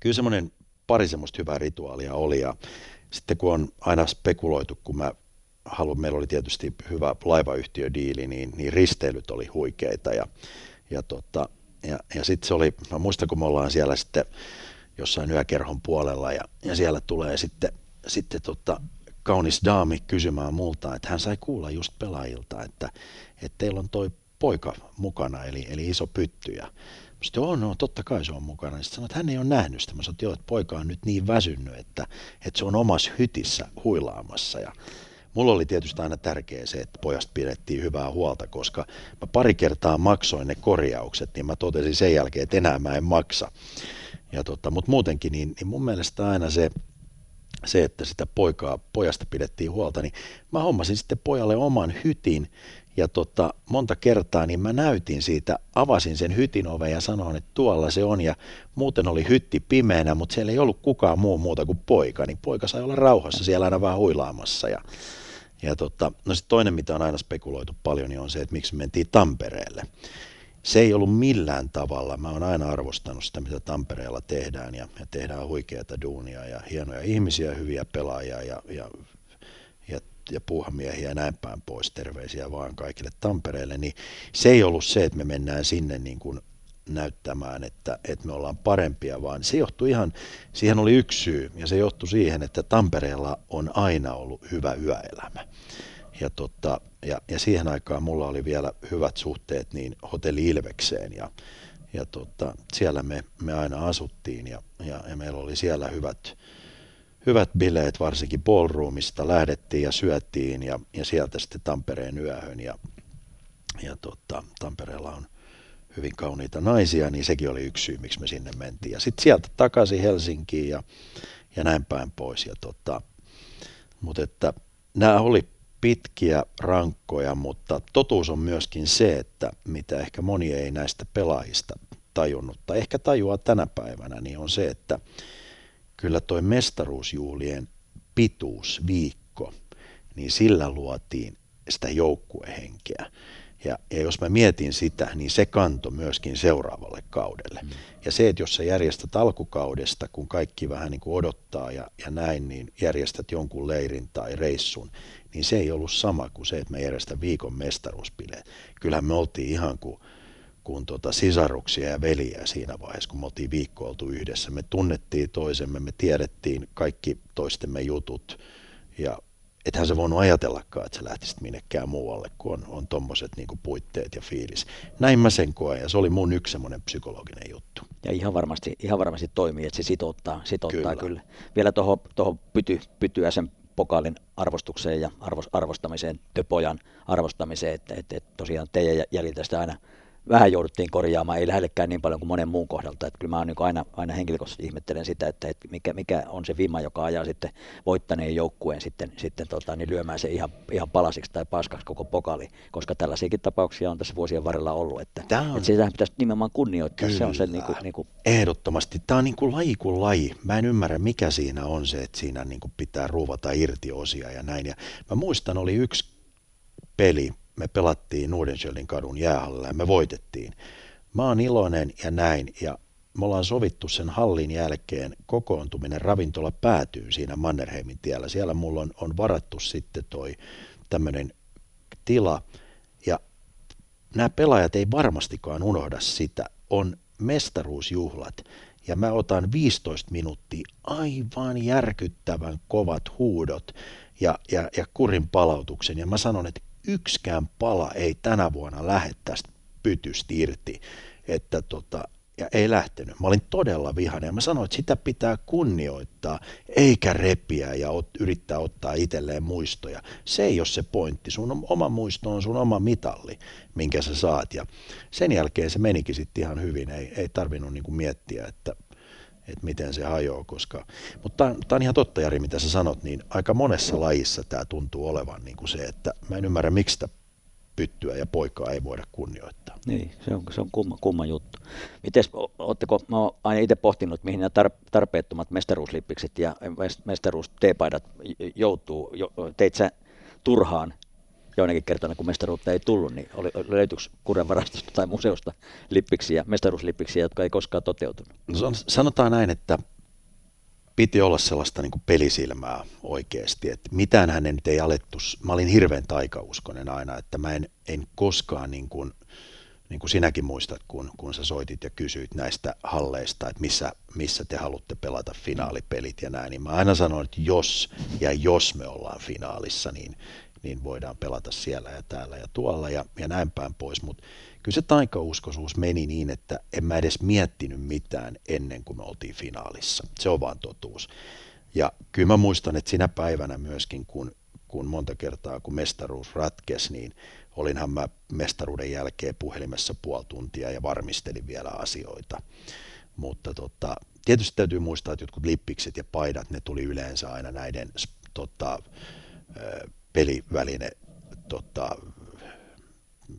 [0.00, 0.52] kyllä semmoinen
[0.86, 2.40] pari semmoista hyvää rituaalia oli.
[2.40, 2.54] Ja
[3.16, 5.12] sitten kun on aina spekuloitu, kun mä
[5.64, 10.26] haluan, meillä oli tietysti hyvä laivayhtiödiili, niin, niin risteilyt oli huikeita ja,
[10.90, 11.48] ja, tota,
[11.82, 14.24] ja, ja sitten se oli, mä muistan kun me ollaan siellä sitten
[14.98, 17.72] jossain yökerhon puolella ja, ja siellä tulee sitten,
[18.06, 18.80] sitten tota,
[19.22, 22.90] kaunis daami kysymään multa, että hän sai kuulla just pelaajilta, että,
[23.42, 26.52] että teillä on toi poika mukana, eli, eli iso pytty.
[26.52, 26.72] Ja
[27.22, 28.76] sitten on, no, totta kai se on mukana.
[28.76, 29.94] Sitten sanoi, että hän ei ole nähnyt sitä.
[29.94, 32.06] Mä sanoin, että joo, että poika on nyt niin väsynyt, että,
[32.46, 34.60] että se on omassa hytissä huilaamassa.
[34.60, 34.72] Ja
[35.34, 38.86] mulla oli tietysti aina tärkeä se, että pojasta pidettiin hyvää huolta, koska
[39.20, 43.04] mä pari kertaa maksoin ne korjaukset, niin mä totesin sen jälkeen, että enää mä en
[43.04, 43.52] maksa.
[44.32, 46.70] Ja tota, mutta muutenkin, niin, niin mun mielestä aina se,
[47.64, 50.12] se, että sitä poikaa, pojasta pidettiin huolta, niin
[50.52, 52.48] mä hommasin sitten pojalle oman hytin,
[52.96, 57.50] ja tota, monta kertaa niin mä näytin siitä, avasin sen hytin oven ja sanoin, että
[57.54, 58.20] tuolla se on.
[58.20, 58.34] Ja
[58.74, 62.26] muuten oli hytti pimeänä, mutta siellä ei ollut kukaan muu muuta kuin poika.
[62.26, 64.68] Niin poika sai olla rauhassa siellä aina vähän huilaamassa.
[64.68, 64.82] Ja,
[65.62, 68.74] ja tota, no sitten toinen, mitä on aina spekuloitu paljon, niin on se, että miksi
[68.74, 69.82] me mentiin Tampereelle.
[70.62, 72.16] Se ei ollut millään tavalla.
[72.16, 77.00] Mä oon aina arvostanut sitä, mitä Tampereella tehdään ja, ja tehdään huikeata duunia ja hienoja
[77.00, 78.90] ihmisiä, hyviä pelaajia ja, ja
[80.30, 83.92] ja puuhamiehiä ja näin päin pois, terveisiä vaan kaikille Tampereelle, niin
[84.32, 86.40] se ei ollut se, että me mennään sinne niin kuin
[86.88, 90.12] näyttämään, että, että me ollaan parempia, vaan se johtui ihan,
[90.52, 95.46] siihen oli yksi syy, ja se johtui siihen, että Tampereella on aina ollut hyvä yöelämä.
[96.20, 101.30] Ja, tota, ja, ja siihen aikaan mulla oli vielä hyvät suhteet niin hotelli Ilvekseen, ja,
[101.92, 106.36] ja tota, siellä me, me aina asuttiin, ja, ja, ja meillä oli siellä hyvät,
[107.26, 112.78] hyvät bileet, varsinkin ballroomista lähdettiin ja syöttiin ja, ja sieltä sitten Tampereen yöhön ja,
[113.82, 115.26] ja tota, Tampereella on
[115.96, 118.92] hyvin kauniita naisia, niin sekin oli yksi syy, miksi me sinne mentiin.
[118.92, 120.82] Ja sitten sieltä takaisin Helsinkiin ja,
[121.56, 122.46] ja näin päin pois.
[122.46, 123.02] Ja tota,
[124.00, 124.52] mutta että
[124.94, 125.48] nämä oli
[125.80, 131.78] pitkiä, rankkoja, mutta totuus on myöskin se, että mitä ehkä moni ei näistä pelaajista
[132.14, 134.98] tajunnut, tai ehkä tajua tänä päivänä, niin on se, että
[135.96, 137.68] kyllä toi mestaruusjuhlien
[138.14, 139.52] pituus, viikko,
[140.16, 141.36] niin sillä luotiin
[141.68, 143.10] sitä joukkuehenkeä.
[143.64, 147.60] Ja, ja jos mä mietin sitä, niin se kanto myöskin seuraavalle kaudelle.
[147.62, 147.70] Mm.
[148.04, 152.10] Ja se, että jos sä järjestät alkukaudesta, kun kaikki vähän niin kuin odottaa ja, ja
[152.10, 154.90] näin, niin järjestät jonkun leirin tai reissun,
[155.34, 158.46] niin se ei ollut sama kuin se, että me järjestän viikon mestaruuspileet.
[158.80, 160.00] Kyllähän me oltiin ihan kuin,
[160.66, 164.50] kuin tota sisaruksia ja veliä siinä vaiheessa, kun me oltiin viikko oltu yhdessä.
[164.50, 168.38] Me tunnettiin toisemme, me tiedettiin kaikki toistemme jutut
[168.98, 169.18] ja
[169.66, 174.14] ethän se voinut ajatellakaan, että sä lähtisit minnekään muualle, kun on, on tommoset niin puitteet
[174.14, 174.66] ja fiilis.
[174.98, 177.82] Näin mä sen koen, ja se oli mun yksi semmoinen psykologinen juttu.
[178.04, 180.96] Ja ihan varmasti, ihan varmasti toimii, että se sitouttaa, sitouttaa kyllä.
[180.96, 181.20] kyllä.
[181.56, 185.10] Vielä tuohon toho pyty, pytyä sen pokaalin arvostukseen ja
[185.52, 189.76] arvostamiseen, töpojan arvostamiseen, että, että, että tosiaan teidän jäljiltä sitä aina
[190.28, 193.06] vähän jouduttiin korjaamaan, ei lähellekään niin paljon kuin monen muun kohdalta.
[193.06, 196.56] Että kyllä mä niin aina, aina henkilökohtaisesti ihmettelen sitä, että, että mikä, mikä, on se
[196.56, 197.50] vima, joka ajaa sitten
[197.86, 202.48] voittaneen joukkueen sitten, sitten tota, niin lyömään se ihan, ihan palasiksi tai paskaksi koko pokali,
[202.70, 205.00] koska tällaisiakin tapauksia on tässä vuosien varrella ollut.
[205.00, 205.56] Että, on...
[205.56, 207.06] että sitä pitäisi nimenomaan kunnioittaa.
[207.06, 207.18] Kyllä.
[207.18, 208.08] Se on se niin kuin, niin kuin...
[208.24, 209.02] Ehdottomasti.
[209.06, 210.32] Tämä on niin kuin laji kuin laji.
[210.44, 214.30] Mä en ymmärrä, mikä siinä on se, että siinä niin kuin pitää ruuvata irti osia
[214.30, 214.66] ja näin.
[214.66, 214.74] Ja
[215.10, 216.04] mä muistan, oli yksi
[216.96, 220.52] peli, me pelattiin Nordenskjöldin kadun jäähallilla ja me voitettiin.
[221.14, 222.78] Mä oon iloinen ja näin ja
[223.18, 228.28] me ollaan sovittu sen hallin jälkeen kokoontuminen ravintola päätyy siinä Mannerheimin tiellä.
[228.28, 230.34] Siellä mulla on, on varattu sitten toi
[230.90, 231.32] tämmöinen
[232.04, 232.42] tila
[233.06, 233.20] ja
[234.14, 236.50] nämä pelaajat ei varmastikaan unohda sitä.
[236.70, 238.34] On mestaruusjuhlat
[238.86, 243.74] ja mä otan 15 minuuttia aivan järkyttävän kovat huudot
[244.20, 249.12] ja, ja, ja kurin palautuksen ja mä sanon, että yksikään pala ei tänä vuonna lähde
[249.24, 249.48] tästä
[249.82, 250.80] pytystä irti,
[251.28, 252.08] että tota,
[252.38, 253.20] ja ei lähtenyt.
[253.20, 258.58] Mä olin todella vihainen mä sanoin, että sitä pitää kunnioittaa, eikä repiä ja ot, yrittää
[258.58, 260.02] ottaa itselleen muistoja.
[260.24, 261.30] Se ei ole se pointti.
[261.30, 263.38] Sun oma muisto on sun oma mitalli,
[263.74, 264.54] minkä sä saat.
[264.54, 264.66] Ja
[265.10, 266.90] sen jälkeen se menikin sitten ihan hyvin.
[266.90, 268.76] Ei, ei tarvinnut niinku miettiä, että
[269.48, 270.86] että miten se hajoaa, koska,
[271.22, 275.08] mutta tämä on ihan totta Jari, mitä sä sanot, niin aika monessa lajissa tämä tuntuu
[275.08, 277.08] olevan niin kuin se, että mä en ymmärrä, miksi sitä
[277.76, 279.78] pyttyä ja poikaa ei voida kunnioittaa.
[279.86, 281.58] Niin, se on, se on kumma, kumma juttu.
[282.02, 286.56] Mites, ootteko, mä oon aina itse pohtinut, mihin nämä tar, tarpeettomat mestaruuslippikset ja
[287.04, 288.04] mestaruus teepaidat
[288.54, 289.10] joutuu.
[289.14, 289.90] Jo, teit sä
[290.44, 290.94] turhaan
[291.56, 295.52] joinakin kertoina, kun mestaruutta ei tullut, niin oli, löytyykö Kurren varastosta tai museosta
[295.90, 298.32] lippiksiä, mestaruuslippiksiä, jotka ei koskaan toteutunut?
[298.46, 299.78] No, sanotaan näin, että
[300.96, 306.88] piti olla sellaista niin pelisilmää oikeasti, että mitään hänen ei alettu, mä olin hirveän taikauskonen
[306.88, 309.12] aina, että mä en, en koskaan niin kuin,
[309.88, 314.44] niin kuin sinäkin muistat, kun, kun sä soitit ja kysyit näistä halleista, että missä, missä
[314.44, 317.90] te haluatte pelata finaalipelit ja näin, niin mä aina sanoin, että jos
[318.20, 320.16] ja jos me ollaan finaalissa, niin,
[320.66, 324.24] niin voidaan pelata siellä ja täällä ja tuolla ja, ja näin päin pois, mutta
[324.62, 329.34] kyllä se taikauskoisuus meni niin, että en mä edes miettinyt mitään ennen kuin me oltiin
[329.34, 330.06] finaalissa.
[330.18, 331.08] Se on vaan totuus.
[331.74, 334.32] Ja kyllä mä muistan, että sinä päivänä myöskin, kun,
[334.68, 337.14] kun monta kertaa kun mestaruus ratkesi, niin
[337.56, 342.42] olinhan mä mestaruuden jälkeen puhelimessa puoli tuntia ja varmistelin vielä asioita.
[343.16, 347.92] Mutta tota, tietysti täytyy muistaa, että jotkut lippikset ja paidat, ne tuli yleensä aina näiden
[348.34, 348.78] tota,
[350.16, 350.90] peliväline
[351.48, 351.96] tota,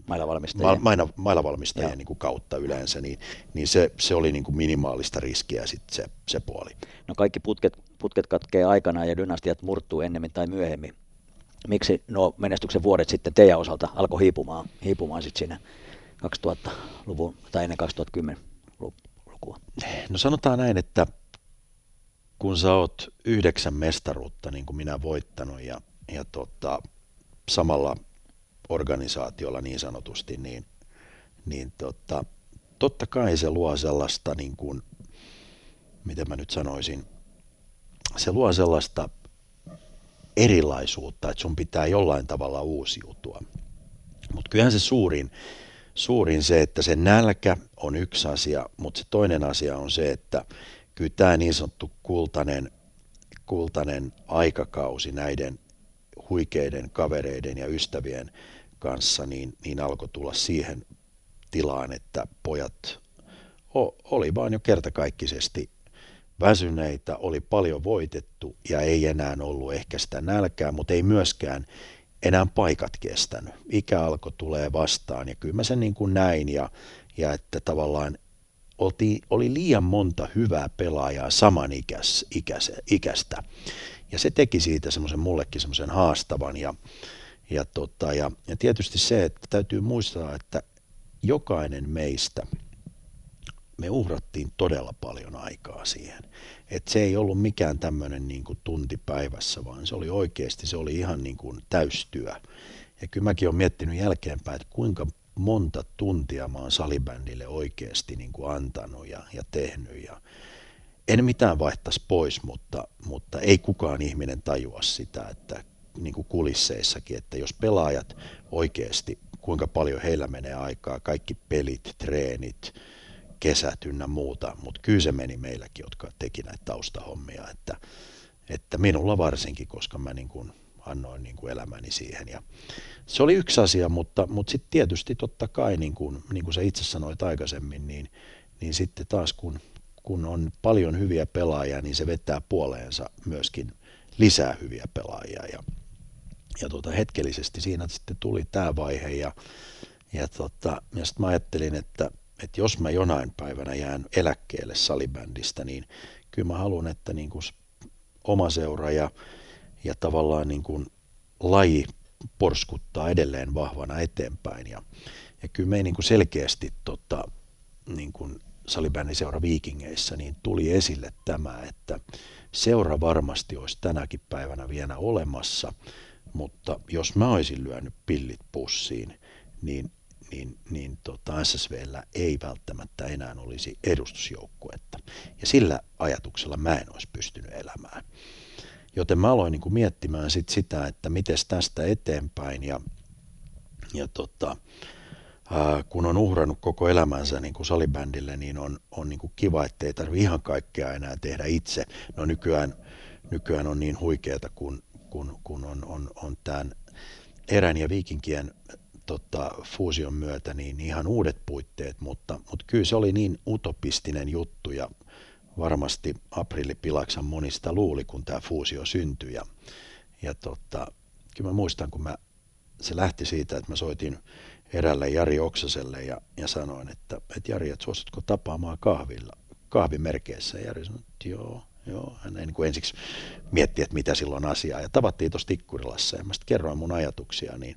[0.08, 3.20] mailavalmistajien, maina, mailavalmistajien niin kuin kautta yleensä, niin,
[3.54, 6.72] niin se, se oli niin kuin minimaalista riskiä sitten se, se puoli.
[7.08, 10.94] No kaikki putket, putket katkee aikanaan ja dynastiat murtuu ennemmin tai myöhemmin.
[11.68, 15.60] Miksi nuo menestyksen vuodet sitten teidän osalta alkoi hiipumaan, hiipumaan sitten siinä
[16.48, 17.78] 2000-luvun tai ennen
[18.18, 19.58] 2010-lukua?
[20.10, 21.08] No sanotaan näin, että
[22.40, 25.82] kun sä oot yhdeksän mestaruutta, niin kuin minä voittanut ja
[26.12, 26.82] ja tota,
[27.50, 27.96] samalla
[28.70, 30.66] organisaatiolla niin sanotusti, niin,
[31.46, 32.26] niin tota,
[32.80, 34.84] totta kai se luo sellaista, niin kuin,
[36.06, 37.06] miten mä nyt sanoisin,
[38.18, 39.10] se luo sellaista
[40.38, 43.42] erilaisuutta, että sun pitää jollain tavalla uusiutua.
[44.34, 45.32] Mutta kyllähän se suurin,
[45.96, 50.46] suurin se, että se nälkä on yksi asia, mutta se toinen asia on se, että
[50.96, 52.72] kyllä tämä niin sanottu kultainen,
[53.46, 55.60] kultainen aikakausi näiden
[56.30, 58.32] huikeiden kavereiden ja ystävien
[58.80, 60.86] kanssa, niin, niin alkoi tulla siihen
[61.52, 63.00] tilaan, että pojat
[64.04, 65.70] oli vaan jo kertakaikkisesti
[66.40, 71.66] väsyneitä, oli paljon voitettu ja ei enää ollut ehkä sitä nälkää, mutta ei myöskään
[72.24, 73.54] enää paikat kestänyt.
[73.72, 76.70] Ikä alkoi tulee vastaan ja kyllä mä sen niin kuin näin ja,
[77.18, 78.18] ja että tavallaan
[78.78, 83.44] olti, oli liian monta hyvää pelaajaa saman ikäs, ikäs, ikästä.
[84.12, 86.74] Ja se teki siitä semmoisen mullekin semmoisen haastavan ja,
[87.50, 90.64] ja, tota, ja, ja tietysti se, että täytyy muistaa, että
[91.24, 92.48] jokainen meistä,
[93.78, 96.24] me uhrattiin todella paljon aikaa siihen.
[96.70, 100.96] Et se ei ollut mikään tämmöinen niin tunti päivässä, vaan se oli oikeasti, se oli
[100.96, 102.34] ihan niin kuin täystyö.
[103.02, 108.32] Ja kyllä mäkin olen miettinyt jälkeenpäin, että kuinka monta tuntia mä oon salibändille oikeasti niin
[108.32, 110.04] kuin antanut ja, ja tehnyt.
[110.04, 110.22] Ja
[111.08, 115.64] en mitään vaihtaisi pois, mutta, mutta ei kukaan ihminen tajua sitä, että
[115.98, 118.18] niin kuin kulisseissakin, että jos pelaajat
[118.52, 122.74] oikeasti, kuinka paljon heillä menee aikaa, kaikki pelit, treenit,
[123.40, 127.78] kesät ynnä muuta, mutta kyllä se meni meilläkin, jotka teki näitä taustahommia, että,
[128.50, 130.54] että minulla varsinkin, koska mä niin kuin
[130.86, 132.28] annoin niin kuin elämäni siihen.
[132.28, 132.44] Ja
[133.06, 136.62] se oli yksi asia, mutta, mutta sitten tietysti totta kai, niin kuin, niin kuin sä
[136.62, 138.10] itse sanoit aikaisemmin, niin,
[138.62, 139.60] niin sitten taas kun,
[140.08, 143.72] kun on paljon hyviä pelaajia, niin se vetää puoleensa myöskin
[144.18, 145.44] lisää hyviä pelaajia.
[145.52, 145.64] Ja,
[146.62, 149.32] ja tota, hetkellisesti siinä sitten tuli tämä vaihe ja,
[150.14, 152.12] ja, tota, ja sitten mä ajattelin, että,
[152.44, 155.88] että jos mä jonain päivänä jään eläkkeelle salibändistä, niin
[156.32, 157.44] kyllä mä haluan, että niin kuin
[158.24, 159.12] oma seura ja,
[159.84, 160.86] ja tavallaan niin kuin
[161.40, 161.86] laji
[162.40, 164.68] porskuttaa edelleen vahvana eteenpäin.
[164.68, 164.82] Ja,
[165.42, 167.24] ja kyllä me niin kuin selkeästi tota,
[167.88, 172.00] niin kuin salibändiseura Viikingeissä niin tuli esille tämä, että
[172.52, 175.74] seura varmasti olisi tänäkin päivänä vielä olemassa,
[176.34, 179.20] mutta jos mä olisin lyönyt pillit pussiin,
[179.62, 179.92] niin
[180.32, 185.00] niin, niin tota SSVllä ei välttämättä enää olisi edustusjoukkuetta.
[185.42, 188.04] Ja sillä ajatuksella mä en olisi pystynyt elämään.
[188.96, 192.82] Joten mä aloin niin kuin miettimään sit sitä, että miten tästä eteenpäin ja,
[193.94, 194.58] ja tota,
[195.90, 199.94] kun on uhrannut koko elämänsä niin kuin salibändille, niin on, on niin kuin kiva, ettei
[199.94, 201.86] tarvitse ihan kaikkea enää tehdä itse.
[202.16, 202.74] No nykyään,
[203.32, 206.72] nykyään on niin huikeeta, kun, kun, kun on, on, on tämän
[207.48, 208.52] erän ja viikinkien
[209.06, 214.72] tota, fuusion myötä niin ihan uudet puitteet, mutta, mutta kyllä se oli niin utopistinen juttu
[214.72, 214.90] ja
[215.58, 219.34] varmasti Aprilli Pilaksan monista luuli, kun tämä fuusio syntyi.
[219.34, 219.46] Ja,
[220.22, 220.88] ja tota,
[221.38, 222.18] kyllä mä muistan, kun mä,
[222.82, 224.18] se lähti siitä, että mä soitin
[224.74, 229.34] erälle Jari Oksaselle ja, ja sanoin, että, että Jari, että suositko tapaamaan kahvilla,
[229.70, 230.58] kahvimerkeissä.
[230.58, 232.16] Ja Jari sanoi, että joo, joo.
[232.20, 232.94] Hän ei niin kuin ensiksi
[233.52, 234.82] mietti, että mitä silloin asiaa.
[234.82, 237.58] Ja tavattiin tuossa Tikkurilassa ja mä sitten kerroin mun ajatuksia.
[237.58, 237.76] Niin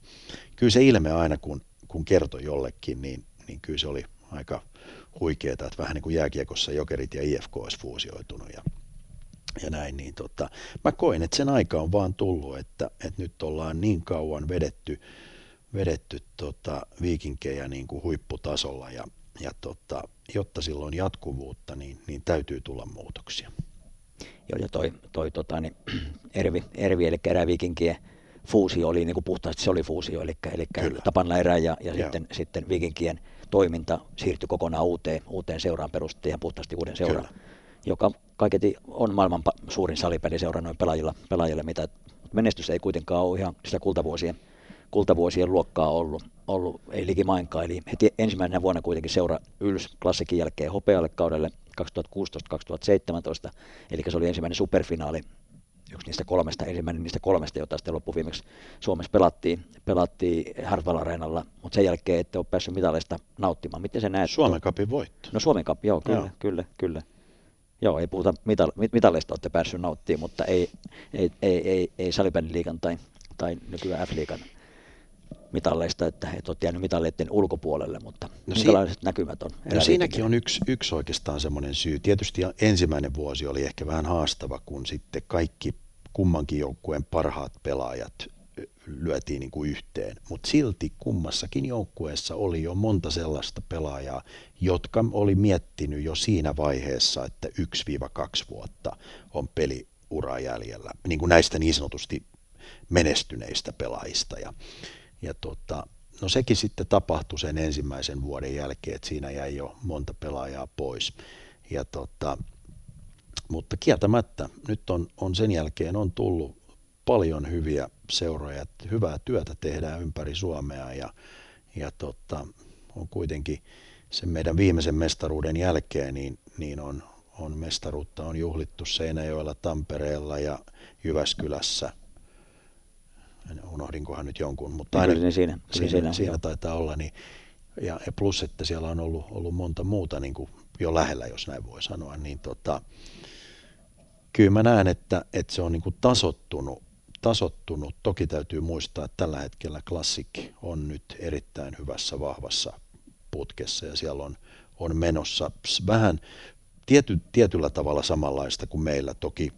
[0.57, 4.62] kyllä se ilme aina, kun, kun kertoi jollekin, niin, niin kyllä se oli aika
[5.20, 8.62] huikeaa, että vähän niin kuin jääkiekossa Jokerit ja IFK olisi fuusioitunut ja,
[9.62, 10.51] ja näin, niin tota,
[10.84, 15.01] mä koin, että sen aika on vaan tullut, että, että nyt ollaan niin kauan vedetty,
[15.74, 19.04] vedetty tota, viikinkejä niin kuin huipputasolla ja,
[19.40, 23.52] ja tota, jotta silloin jatkuvuutta, niin, niin täytyy tulla muutoksia.
[24.20, 25.76] Joo, ja toi, toi tota, niin,
[26.34, 27.96] Ervi, Ervi, eli eräviikinkien
[28.46, 30.66] fuusio oli niin kuin puhtaasti, se oli fuusio, eli, eli
[31.04, 36.38] Tapanla erä ja, ja sitten, sitten viikinkien toiminta siirtyi kokonaan uuteen, uuteen seuraan perusteen ja
[36.38, 37.40] puhtaasti uuden seuraan, Kyllä.
[37.86, 41.88] joka kaiketi on maailman suurin salipäliseura noin pelaajilla, pelaajille, mitä
[42.32, 44.40] menestys ei kuitenkaan ole ihan sitä kultavuosien,
[44.91, 47.64] kultavuosien luokkaa ollut, ollut ei likimainkaan.
[47.64, 51.82] Eli heti ensimmäisenä vuonna kuitenkin seura yls klassikin jälkeen hopealle kaudelle 2016-2017,
[53.91, 55.20] eli se oli ensimmäinen superfinaali
[55.93, 58.43] yksi niistä kolmesta, ensimmäinen niistä kolmesta, jota sitten loppuviimeksi
[58.80, 63.82] Suomessa pelattiin, pelattiin Hartwell Areenalla, mutta sen jälkeen ette ole päässyt mitaleista nauttimaan.
[63.82, 64.30] Miten se näet?
[64.30, 65.28] Suomen kapin voitto.
[65.32, 66.28] No Suomen kapi, joo, kyllä, joo.
[66.38, 67.03] kyllä, kyllä.
[67.82, 70.70] Joo, ei puhuta mitale- mitaleista olette päässyt nauttimaan, mutta ei,
[71.14, 72.11] ei, ei, ei, ei
[72.51, 72.99] liikan tai,
[73.38, 74.41] tai nykyään F-liikan
[75.53, 79.51] mitalleista, että et ole jäänyt mitalleiden ulkopuolelle, mutta no minkälaiset si- näkymät on?
[79.74, 81.98] No siinäkin on yksi, yksi oikeastaan semmoinen syy.
[81.98, 85.74] Tietysti ensimmäinen vuosi oli ehkä vähän haastava, kun sitten kaikki
[86.12, 88.14] kummankin joukkueen parhaat pelaajat
[88.86, 94.22] lyötiin niin kuin yhteen, mutta silti kummassakin joukkueessa oli jo monta sellaista pelaajaa,
[94.61, 97.53] jotka oli miettinyt jo siinä vaiheessa, että 1-2
[98.51, 98.96] vuotta
[99.34, 102.22] on peliura jäljellä, niin kuin näistä niin sanotusti
[102.88, 104.38] menestyneistä pelaajista.
[104.38, 104.53] Ja,
[105.22, 105.86] ja tota,
[106.22, 111.12] no sekin sitten tapahtui sen ensimmäisen vuoden jälkeen, että siinä jäi jo monta pelaajaa pois.
[111.70, 112.38] Ja tota,
[113.48, 116.60] mutta kieltämättä nyt on, on sen jälkeen on tullut
[117.04, 121.14] paljon hyviä seuroja, että hyvää työtä tehdään ympäri Suomea ja,
[121.76, 122.46] ja tota,
[122.96, 123.62] on kuitenkin
[124.10, 127.02] sen meidän viimeisen mestaruuden jälkeen niin, niin on,
[127.38, 130.58] on mestaruutta on juhlittu Seinäjoella, Tampereella ja
[131.04, 131.92] Jyväskylässä
[133.72, 136.97] unohdinkohan nyt jonkun, mutta Niin, aina, kyllä siinä, siinä, siinä, siinä taitaa olla.
[136.97, 137.12] Niin,
[137.82, 141.47] ja, ja plus, että siellä on ollut, ollut monta muuta niin kuin jo lähellä, jos
[141.49, 142.82] näin voi sanoa, niin tota,
[144.32, 146.82] kyllä mä näen, että, että se on niin kuin tasottunut,
[147.22, 147.95] tasottunut.
[148.03, 152.80] Toki täytyy muistaa, että tällä hetkellä klassikki on nyt erittäin hyvässä, vahvassa
[153.30, 154.36] putkessa ja siellä on,
[154.78, 155.51] on menossa
[155.86, 156.20] vähän
[156.86, 159.14] tiety, tietyllä tavalla samanlaista kuin meillä.
[159.14, 159.53] Toki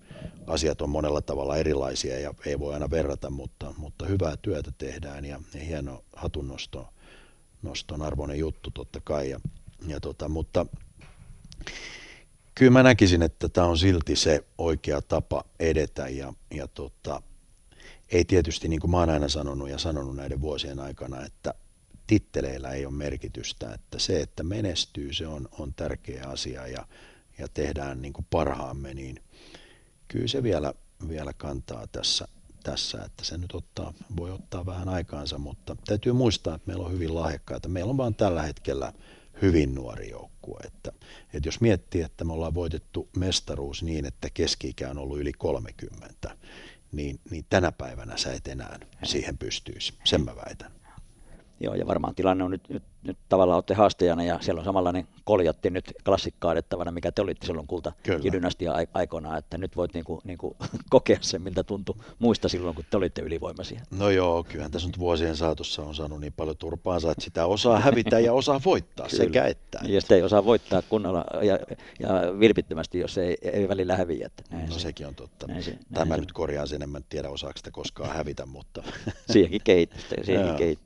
[0.46, 5.24] asiat on monella tavalla erilaisia ja ei voi aina verrata, mutta, mutta hyvää työtä tehdään
[5.24, 6.88] ja, ja hieno hatunnosto
[7.62, 9.30] noston arvoinen juttu totta kai.
[9.30, 9.40] Ja,
[9.86, 10.66] ja tota, mutta
[12.54, 17.22] kyllä mä näkisin, että tämä on silti se oikea tapa edetä ja, ja tota,
[18.08, 21.54] ei tietysti, niin kuin mä oon aina sanonut ja sanonut näiden vuosien aikana, että
[22.06, 26.86] titteleillä ei ole merkitystä, että se, että menestyy, se on, on tärkeä asia ja,
[27.38, 29.22] ja tehdään niin kuin parhaamme, niin
[30.12, 30.74] kyllä se vielä,
[31.08, 32.28] vielä kantaa tässä,
[32.62, 36.92] tässä, että se nyt ottaa, voi ottaa vähän aikaansa, mutta täytyy muistaa, että meillä on
[36.92, 37.68] hyvin lahjakkaita.
[37.68, 38.92] Meillä on vaan tällä hetkellä
[39.42, 40.60] hyvin nuori joukkue.
[40.64, 40.92] Että,
[41.34, 46.36] että jos miettii, että me ollaan voitettu mestaruus niin, että keski on ollut yli 30,
[46.92, 49.94] niin, niin tänä päivänä sä et enää siihen pystyisi.
[50.04, 50.81] Sen mä väitän.
[51.62, 55.08] Joo, ja varmaan tilanne on nyt, nyt, nyt tavallaan olette haastajana ja siellä on samanlainen
[55.24, 57.92] koljotti nyt klassikkaadettavana, mikä te olitte silloin kulta
[58.32, 60.56] dynastia aikoinaan, että nyt voit niinku, niinku
[60.90, 63.80] kokea sen, miltä tuntui muista silloin, kun te olitte ylivoimaisia.
[63.90, 67.80] No joo, kyllähän tässä nyt vuosien saatossa on saanut niin paljon turpaansa, että sitä osaa
[67.80, 69.24] hävitä ja osaa voittaa Kyllä.
[69.24, 69.80] sekä että.
[69.82, 71.58] Ja sitten ei osaa voittaa kunnolla ja,
[72.00, 72.08] ja
[72.40, 74.26] vilpittömästi, jos ei, ei välillä häviä.
[74.26, 75.46] Että näin No se- sekin on totta.
[75.46, 78.82] näin se- näin Tämä se- nyt korjaa sen, en tiedä osaako sitä koskaan hävitä, mutta
[79.30, 80.24] Siihenkin kehittyy.
[80.26, 80.78] Siihenkin.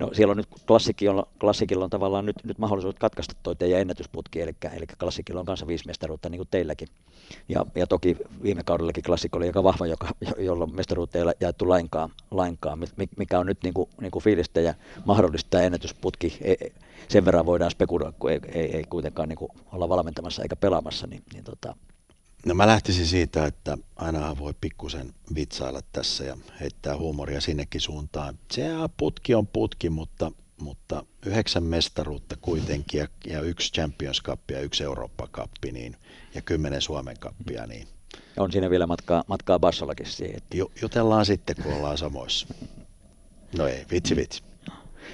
[0.00, 4.40] No siellä on nyt klassikilla, klassikilla on tavallaan nyt, nyt mahdollisuus katkaista toi teidän ennätysputki,
[4.40, 6.88] eli, eli klassikilla on kanssa viisi mestaruutta niin kuin teilläkin.
[7.48, 11.68] Ja, ja toki viime kaudellakin klassikko oli aika vahva, joka, jo- jolloin mestaruutta ei jaettu
[11.68, 14.74] lainkaan, lainkaan mi- mi- mikä on nyt niin kuin, niin kuin fiilistä ja
[15.04, 16.38] mahdollista tämä ennätysputki.
[16.40, 16.72] Ei, ei-
[17.08, 21.06] sen verran voidaan spekuloida, kun ei, ei, ei kuitenkaan niin kuin olla valmentamassa eikä pelaamassa,
[21.06, 21.76] niin, niin tota,
[22.46, 28.38] No mä lähtisin siitä, että ainahan voi pikkusen vitsailla tässä ja heittää huumoria sinnekin suuntaan.
[28.50, 28.64] Se
[28.96, 34.84] putki on putki, mutta, mutta yhdeksän mestaruutta kuitenkin ja, ja yksi Champions Cup ja yksi
[34.84, 35.96] Eurooppa Cup niin,
[36.34, 37.88] ja kymmenen Suomen Cupia, niin
[38.36, 40.40] on siinä vielä matkaa, matkaa Bassollakin siihen.
[40.82, 42.46] jutellaan sitten, kun ollaan samoissa.
[43.58, 44.42] No ei, vitsi vitsi.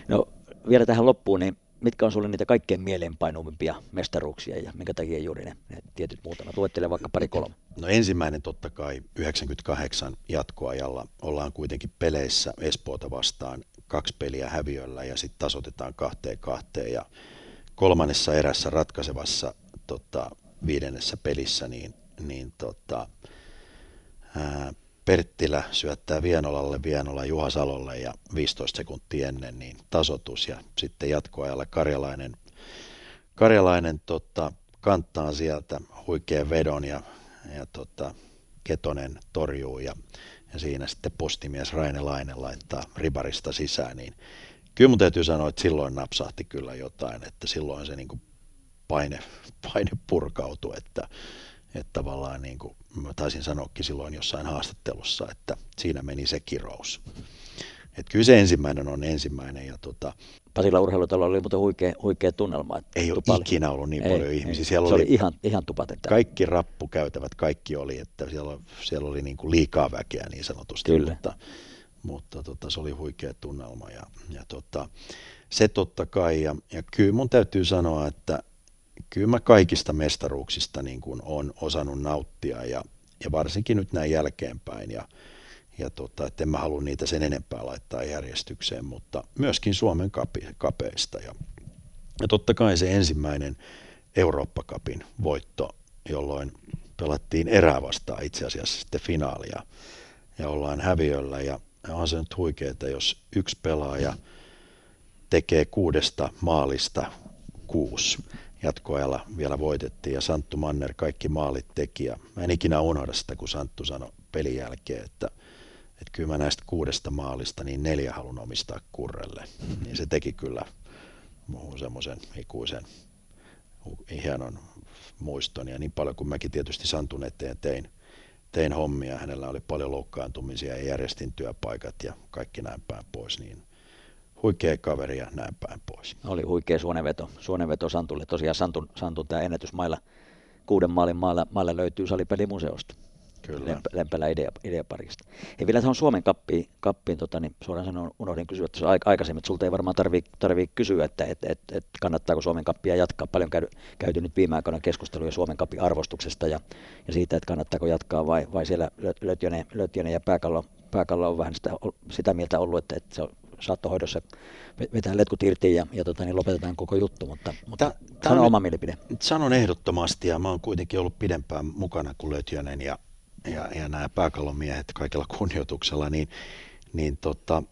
[0.08, 0.28] No
[0.68, 5.44] vielä tähän loppuun, niin mitkä on sulle niitä kaikkein mieleenpainuvimpia mestaruuksia ja minkä takia juuri
[5.44, 6.56] ne, ne tietyt muutamat?
[6.56, 7.54] Luettele vaikka pari kolme.
[7.80, 15.16] No ensimmäinen totta kai 98 jatkoajalla ollaan kuitenkin peleissä Espoota vastaan kaksi peliä häviöllä ja
[15.16, 17.06] sitten tasoitetaan kahteen kahteen ja
[17.74, 19.54] kolmannessa erässä ratkaisevassa
[19.86, 20.30] tota,
[20.66, 23.08] viidennessä pelissä niin, niin tota,
[24.36, 24.72] ää,
[25.06, 31.66] Perttilä syöttää Vienolalle, Vienola Juha Salolle ja 15 sekuntia ennen niin tasotus ja sitten jatkoajalla
[31.66, 32.36] Karjalainen,
[33.34, 37.02] Karjalainen tota, kanttaa sieltä huikean vedon ja,
[37.54, 38.14] ja tota,
[38.64, 39.94] Ketonen torjuu ja,
[40.52, 44.14] ja siinä sitten postimies Raine Laine laittaa ribarista sisään, niin
[44.74, 48.22] kyllä mun täytyy sanoa, että silloin napsahti kyllä jotain, että silloin se niin kuin
[48.88, 49.18] paine,
[49.62, 51.08] paine purkautui, että,
[51.74, 57.00] että tavallaan niin kuin, mä taisin sanoakin silloin jossain haastattelussa, että siinä meni se kirous.
[57.98, 60.12] Että kyllä se ensimmäinen on ensimmäinen ja tota,
[60.54, 62.78] Pasilla urheilutalolla oli muuten huikea, huikea tunnelma.
[62.78, 64.38] että ei ole tupa oli- ikinä ollut niin Ei, paljon ei.
[64.38, 64.64] ihmisiä.
[64.64, 66.14] Siellä se oli, oli ihan, ihan tupaten täynnä.
[66.14, 71.10] kaikki rappukäytävät, kaikki oli, että siellä, siellä oli niin kuin liikaa väkeä niin sanotusti, Kyllä.
[71.10, 71.34] mutta,
[72.02, 74.88] mutta tota, se oli huikea tunnelma ja, ja tota,
[75.50, 78.42] se totta kai ja, ja kyllä mun täytyy sanoa, että
[79.10, 82.84] kyllä mä kaikista mestaruuksista niin kuin on osannut nauttia ja,
[83.24, 85.08] ja varsinkin nyt näin jälkeenpäin ja,
[85.78, 90.46] ja tota, että en mä halua niitä sen enempää laittaa järjestykseen, mutta myöskin Suomen kapi,
[90.58, 91.34] kapeista ja,
[92.20, 93.56] ja totta kai se ensimmäinen
[94.16, 95.76] Eurooppa-kapin voitto,
[96.08, 96.52] jolloin
[96.96, 99.62] pelattiin erää vastaan itse asiassa sitten finaalia
[100.38, 104.14] ja ollaan häviöllä ja, on se nyt huikeeta, jos yksi pelaaja
[105.30, 107.12] tekee kuudesta maalista
[107.66, 108.18] kuusi.
[108.62, 113.36] Jatkoajalla vielä voitettiin ja Santtu Manner kaikki maalit teki ja mä en ikinä unohda sitä,
[113.36, 115.30] kun Santtu sanoi pelin jälkeen, että,
[115.90, 119.44] että kyllä mä näistä kuudesta maalista niin neljä halun omistaa kurrelle.
[119.84, 120.62] Niin se teki kyllä
[121.46, 122.82] muuhun semmoisen ikuisen
[124.22, 124.58] hienon
[125.18, 127.90] muiston ja niin paljon kuin mäkin tietysti Santun eteen tein,
[128.52, 133.62] tein hommia, hänellä oli paljon loukkaantumisia ja järjestin työpaikat ja kaikki näin päin pois, niin
[134.42, 136.16] huikea kaveri ja näin päin pois.
[136.26, 138.26] Oli huikea suonenveto, suonenveto Santulle.
[138.26, 139.98] Tosiaan Santun, Santun tämä ennätysmailla,
[140.66, 142.94] kuuden maalin mailla, mailla löytyy salipelimuseosta.
[143.42, 143.66] Kyllä.
[143.66, 145.24] Lemp, Lempälä idea, ideaparkista.
[145.58, 149.46] Hei vielä tuohon Suomen kappiin, kappiin tota, niin suoraan sanoen unohdin kysyä tuossa aikaisemmin, että
[149.46, 153.26] sulta ei varmaan tarvitse tarvii kysyä, että et, et, et kannattaako Suomen kappia jatkaa.
[153.26, 153.66] Paljon käy,
[153.98, 156.60] käyty nyt viime aikoina keskusteluja Suomen kappin arvostuksesta ja,
[157.06, 161.54] ja siitä, että kannattaako jatkaa vai, vai siellä Lötjönen, Lötjönen ja Pääkallo, Pääkallo on vähän
[161.54, 161.70] sitä,
[162.10, 163.28] sitä mieltä ollut, että, että se on
[163.60, 164.22] saattohoidossa
[164.92, 167.90] vetää letkut irti ja, ja tota, niin lopetetaan koko juttu, mutta, mutta
[168.20, 168.98] Tää, sano oma mielipide.
[169.20, 172.98] Sanon ehdottomasti ja mä oon kuitenkin ollut pidempään mukana kuin Lötjönen ja,
[173.46, 176.28] ja, ja nämä pääkallomiehet kaikella kunnioituksella, niin,
[176.92, 177.62] niin tota,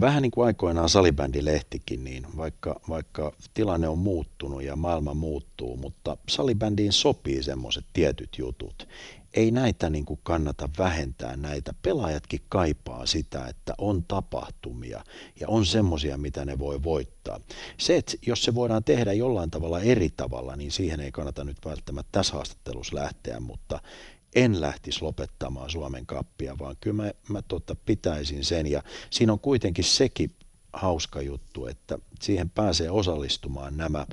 [0.00, 6.16] vähän niin kuin aikoinaan salibändilehtikin, niin vaikka, vaikka tilanne on muuttunut ja maailma muuttuu, mutta
[6.28, 8.88] salibändiin sopii semmoiset tietyt jutut
[9.36, 11.74] ei näitä niin kuin kannata vähentää näitä.
[11.82, 15.04] Pelaajatkin kaipaa sitä, että on tapahtumia
[15.40, 17.40] ja on semmoisia, mitä ne voi voittaa.
[17.78, 21.56] Se, että jos se voidaan tehdä jollain tavalla eri tavalla, niin siihen ei kannata nyt
[21.64, 23.80] välttämättä tässä haastattelussa lähteä, mutta
[24.34, 28.66] en lähtisi lopettamaan Suomen kappia, vaan kyllä mä, mä tota, pitäisin sen.
[28.66, 30.36] Ja siinä on kuitenkin sekin
[30.72, 34.06] hauska juttu, että siihen pääsee osallistumaan nämä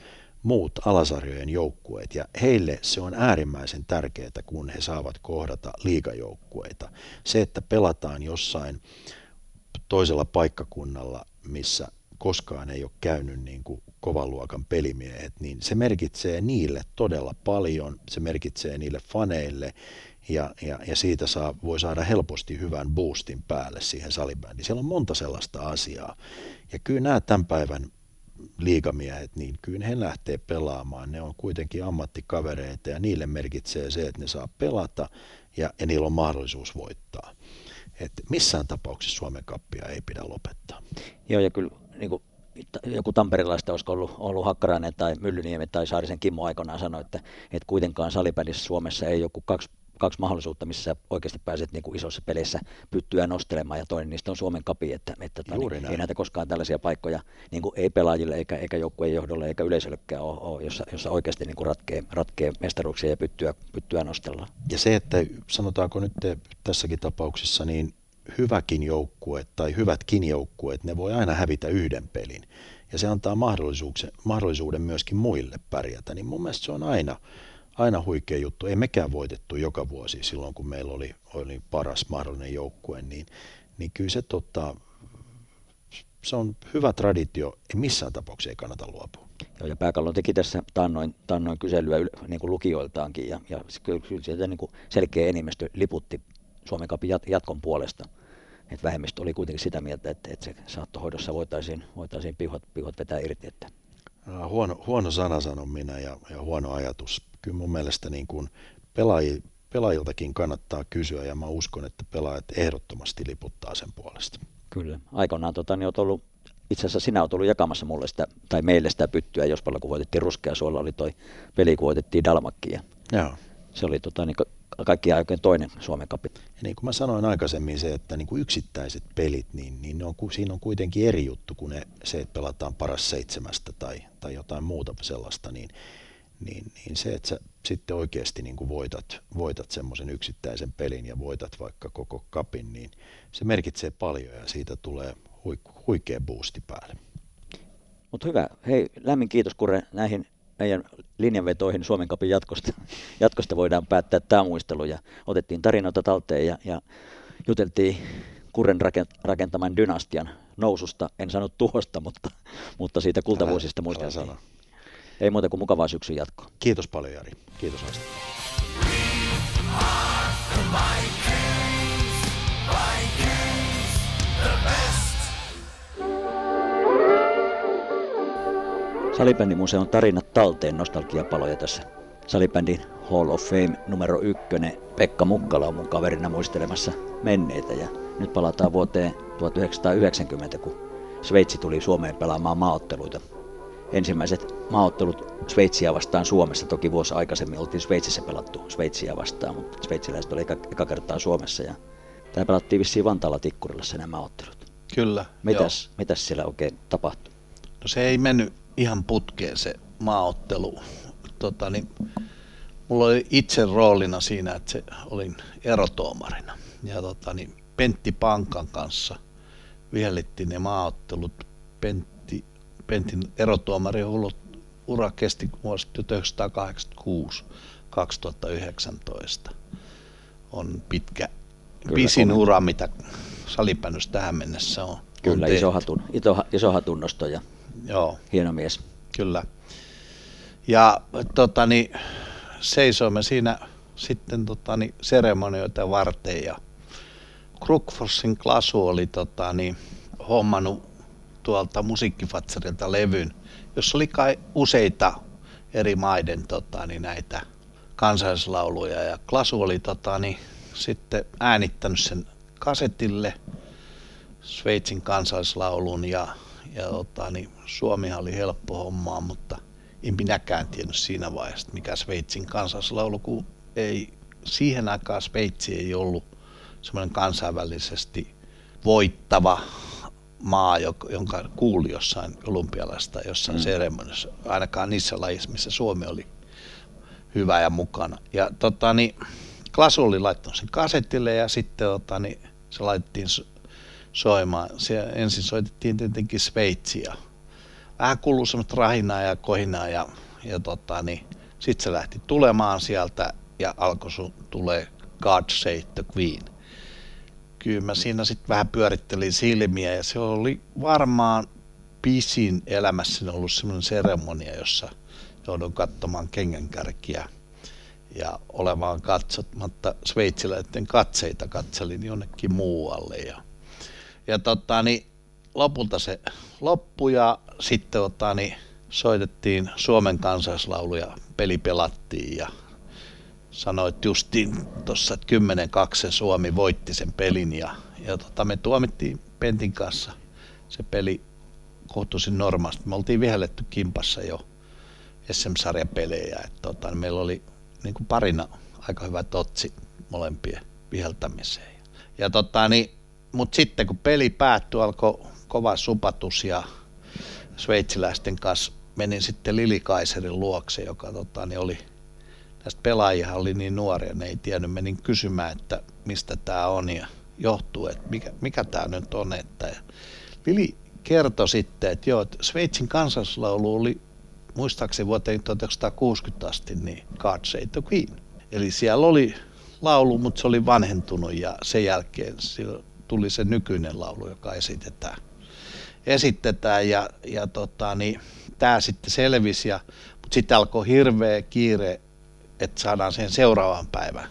[0.44, 6.89] muut alasarjojen joukkueet ja heille se on äärimmäisen tärkeää, kun he saavat kohdata liigajoukkueita.
[7.24, 8.82] Se, että pelataan jossain
[9.89, 11.88] toisella paikkakunnalla, missä
[12.18, 18.00] koskaan ei ole käynyt niin kuin kovan luokan pelimiehet, niin se merkitsee niille todella paljon,
[18.10, 19.74] se merkitsee niille faneille
[20.30, 24.66] ja, ja, ja siitä saa, voi saada helposti hyvän boostin päälle siihen salibändiin.
[24.66, 26.16] Siellä on monta sellaista asiaa.
[26.72, 27.91] Ja kyllä nämä tämän päivän
[28.64, 31.11] liigamiehet, niin kyllä he lähtee pelaamaan.
[31.11, 35.09] Ne on kuitenkin ammattikavereita ja niille merkitsee se, että ne saa pelata
[35.57, 37.32] ja, ja niillä on mahdollisuus voittaa.
[37.99, 40.82] Et missään tapauksessa Suomen kappia ei pidä lopettaa.
[41.30, 42.24] Joo, ja kyllä niin kuin
[42.86, 47.68] joku tamperilaista olisiko ollut, ollut Hakkarainen tai Myllyniemi tai Saarisen Kimmo aikoinaan sanoi, että, että
[47.68, 49.70] kuitenkaan salipelissä Suomessa ei joku kaksi
[50.04, 52.60] kaksi mahdollisuutta, missä oikeasti pääset niin kuin isossa peleissä
[52.91, 56.47] pyttyä nostelemaan, ja toinen niistä on Suomen kapi, että, että tota, niin, ei näitä koskaan
[56.47, 57.20] tällaisia paikkoja,
[57.51, 61.45] niin kuin ei pelaajille eikä, eikä joukkueen johdolle eikä yleisöllekään ole, ole jossa, jossa oikeasti
[61.45, 64.47] niin kuin ratkee, ratkee mestaruuksia ja pyttyä, pyttyä nostellaan.
[64.72, 65.18] Ja se, että
[65.49, 66.14] sanotaanko nyt
[66.64, 67.93] tässäkin tapauksessa, niin
[68.38, 72.43] hyväkin joukkue tai hyvätkin joukkueet, ne voi aina hävitä yhden pelin.
[72.91, 73.36] Ja se antaa
[74.24, 77.16] mahdollisuuden myöskin muille pärjätä, niin mun mielestä se on aina,
[77.76, 78.67] aina huikea juttu.
[78.67, 83.26] Ei mekään voitettu joka vuosi silloin, kun meillä oli, oli paras mahdollinen joukkue, niin,
[83.78, 84.76] niin kyllä se, tota,
[86.24, 87.57] se on hyvä traditio.
[87.74, 89.28] Ei missään tapauksessa ei kannata luopua.
[89.59, 91.97] Joo, ja Pääkallo teki tässä taannoin, taannoin kyselyä
[92.28, 96.21] niin kuin lukijoiltaankin, ja, ja kyllä, kyllä sieltä niin kuin selkeä enemmistö liputti
[96.65, 98.09] Suomen kapin jatkon puolesta.
[98.71, 103.19] Et vähemmistö oli kuitenkin sitä mieltä, että, että se saattohoidossa voitaisiin, voitaisiin pihot, pihot vetää
[103.19, 103.47] irti.
[103.47, 103.67] Että.
[104.47, 108.50] Huono, huono sana sanon minä ja, ja huono ajatus kyllä mun mielestä niin kuin
[108.94, 114.39] pelaaji, pelaajiltakin kannattaa kysyä ja mä uskon, että pelaajat ehdottomasti liputtaa sen puolesta.
[114.70, 115.00] Kyllä.
[115.12, 116.24] Aikoinaan tota, niin ollut,
[116.70, 119.89] itse asiassa sinä olet ollut jakamassa mulle sitä, tai meille sitä pyttyä, jos paljon kun
[119.89, 121.12] voitettiin ruskea, suolla oli toi
[121.56, 122.82] peli, kun voitettiin Dalmakkia.
[123.12, 123.34] Joo.
[123.74, 124.36] Se oli tota, niin
[124.86, 126.30] kaikki aikojen toinen Suomen kapi.
[126.36, 130.06] Ja niin kuin mä sanoin aikaisemmin se, että niin kuin yksittäiset pelit, niin, niin ne
[130.06, 134.34] on, siinä on kuitenkin eri juttu kuin ne, se, että pelataan paras seitsemästä tai, tai
[134.34, 135.70] jotain muuta sellaista, niin
[136.44, 141.20] niin, niin se, että sä sitten oikeasti niin kuin voitat, voitat semmoisen yksittäisen pelin ja
[141.20, 142.91] voitat vaikka koko kapin, niin
[143.32, 145.14] se merkitsee paljon ja siitä tulee
[145.88, 146.96] huikea boosti päälle.
[148.12, 148.48] Mutta hyvä.
[148.68, 150.28] Hei, lämmin kiitos Kure näihin
[150.60, 150.84] meidän
[151.18, 152.74] linjanvetoihin Suomen kapin jatkosta.
[153.20, 156.82] Jatkosta voidaan päättää tämä muistelu ja otettiin tarinoita talteen ja, ja
[157.48, 157.98] juteltiin
[158.54, 158.80] Kuren
[159.24, 162.30] rakentaman dynastian noususta, en sano tuhosta, mutta,
[162.78, 164.53] mutta siitä kultavuosista muisteltiin.
[165.24, 166.47] Ei muuta kuin mukavaa syksyn jatkoa.
[166.59, 167.32] Kiitos paljon Jari.
[167.57, 167.99] Kiitos Asta.
[179.17, 181.84] Salibändimuseon tarinat talteen nostalgiapaloja tässä.
[182.28, 184.78] Salibändin Hall of Fame numero ykkönen.
[184.95, 186.91] Pekka Mukkala on mun kaverina muistelemassa
[187.24, 187.88] menneitä ja
[188.19, 190.76] nyt palataan vuoteen 1990, kun
[191.21, 193.19] Sveitsi tuli Suomeen pelaamaan maaotteluita
[193.94, 196.66] ensimmäiset maaottelut Sveitsiä vastaan Suomessa.
[196.66, 201.64] Toki vuosi aikaisemmin oltiin Sveitsissä pelattu Sveitsiä vastaan, mutta sveitsiläiset oli eka, eka kertaa Suomessa.
[201.64, 201.74] Ja
[202.34, 204.72] tämä pelattiin vissiin Vantaalla Tikkurilassa nämä maaottelut.
[204.96, 205.26] Kyllä.
[205.44, 207.34] Mitäs, mitäs siellä oikein tapahtui?
[207.82, 210.80] No se ei mennyt ihan putkeen se maaottelu.
[211.39, 211.89] Tota, niin,
[212.88, 216.58] mulla oli itse roolina siinä, että se olin erotuomarina.
[216.84, 219.16] Ja tota, niin Pentti Pankan kanssa
[219.94, 221.48] vihellettiin ne maaottelut.
[221.82, 222.12] Pentti
[222.94, 224.02] Pentin erotuomari
[224.88, 225.88] ura kesti vuosi
[229.48, 229.54] 1986-2019.
[230.52, 231.30] on pitkä,
[231.84, 232.41] Kyllä, pisin komea.
[232.41, 232.89] ura, mitä
[233.48, 234.98] salibändyssä tähän mennessä on.
[235.22, 237.41] Kyllä, on iso, hatun, iso, iso hatunnosto ja
[237.86, 238.80] Joo, hieno mies.
[239.18, 239.44] kyllä.
[240.68, 241.02] Ja
[241.36, 241.94] tota, niin,
[242.60, 243.60] seisoimme siinä
[243.96, 246.58] sitten tota, niin, seremonioita varten ja
[247.66, 249.78] Krukforsin Klasu oli tota, niin,
[250.30, 250.93] hommannut
[251.44, 253.34] tuolta musiikkifatsarilta levyn,
[253.76, 255.14] jossa oli kai useita
[255.74, 257.41] eri maiden tota, niin näitä
[257.96, 260.38] kansallislauluja ja Klasu oli tota, niin,
[260.74, 262.26] sitten äänittänyt sen
[262.60, 263.34] kasetille
[264.41, 266.28] Sveitsin kansallislaulun ja,
[266.76, 269.58] ja tota, niin Suomihan oli helppo hommaa, mutta
[270.04, 274.14] en minäkään tiennyt siinä vaiheessa, mikä Sveitsin kansallislaulu, kun ei,
[274.46, 276.24] siihen aikaan Sveitsi ei ollut
[276.82, 278.36] semmoinen kansainvälisesti
[278.86, 279.62] voittava
[280.44, 280.78] maa,
[281.10, 283.62] jonka kuuli jossain olympialaista jossain mm.
[283.62, 286.28] seremoniassa, ainakaan niissä lajissa, missä Suomi oli
[287.36, 288.18] hyvä ja mukana.
[288.34, 289.16] Ja tota, niin,
[289.76, 292.39] Klasu oli laittanut sen kasetille ja sitten tota, niin,
[292.70, 293.46] se laitettiin so-
[294.14, 294.70] soimaan.
[294.78, 297.14] Se, ensin soitettiin tietenkin Sveitsiä.
[298.00, 300.08] Vähän kuuluu semmoista rahinaa ja kohinaa ja,
[300.44, 301.28] ja tota, niin,
[301.60, 304.12] sitten se lähti tulemaan sieltä ja alkoi
[304.50, 304.88] tulee
[305.22, 306.53] God Save the Queen.
[307.64, 311.47] Kyllä mä siinä sitten vähän pyörittelin silmiä ja se oli varmaan
[312.01, 314.89] pisin elämässäni ollut semmoinen seremonia, jossa
[315.47, 317.30] joudun katsomaan kengänkärkiä
[318.16, 323.18] ja olemaan katsomatta sveitsiläisten katseita katselin jonnekin muualle.
[323.18, 323.41] Ja,
[324.28, 325.05] ja tota, niin,
[325.55, 326.20] lopulta se
[326.61, 328.55] loppui ja sitten tota, niin,
[328.89, 332.49] soitettiin Suomen kansallislaulu ja peli pelattiin ja
[333.54, 339.20] sanoit justiin tuossa, että 10-2 se Suomi voitti sen pelin ja, ja tota, me tuomittiin
[339.39, 340.12] Pentin kanssa
[340.70, 341.22] se peli
[341.88, 342.89] kohtuullisen normaalisti.
[342.89, 344.45] Me oltiin vihelletty kimpassa jo
[345.32, 346.39] SM-sarjan pelejä.
[346.45, 347.41] Et, tota, meillä oli
[347.84, 348.47] niin kuin parina
[348.80, 349.74] aika hyvä totsi
[350.10, 351.74] molempien viheltämiseen.
[352.18, 352.89] Ja, tota, niin,
[353.32, 356.64] Mutta sitten kun peli päättyi, alkoi kova supatus ja
[357.58, 361.78] sveitsiläisten kanssa menin sitten Lili Kaiserin luokse, joka tota, niin oli
[362.66, 367.07] näistä pelaajia oli niin nuoria, ne ei tiennyt, menin kysymään, että mistä tämä on ja
[367.38, 369.34] johtuu, että mikä, mikä tämä nyt on.
[369.34, 369.76] Että ja
[370.45, 374.01] Lili kertoi sitten, että joo, että Sveitsin kansallislaulu oli
[374.55, 378.22] muistaakseni vuoteen 1960 asti niin God Save the Queen.
[378.51, 379.36] Eli siellä oli
[379.82, 382.36] laulu, mutta se oli vanhentunut ja sen jälkeen
[383.07, 385.18] tuli se nykyinen laulu, joka esitetään.
[386.05, 388.20] esitetään ja, ja tota, niin,
[388.59, 389.80] tämä sitten selvisi, ja,
[390.11, 392.01] mutta sitten alkoi hirveä kiire,
[392.64, 394.30] että saadaan sen seuraavan päivän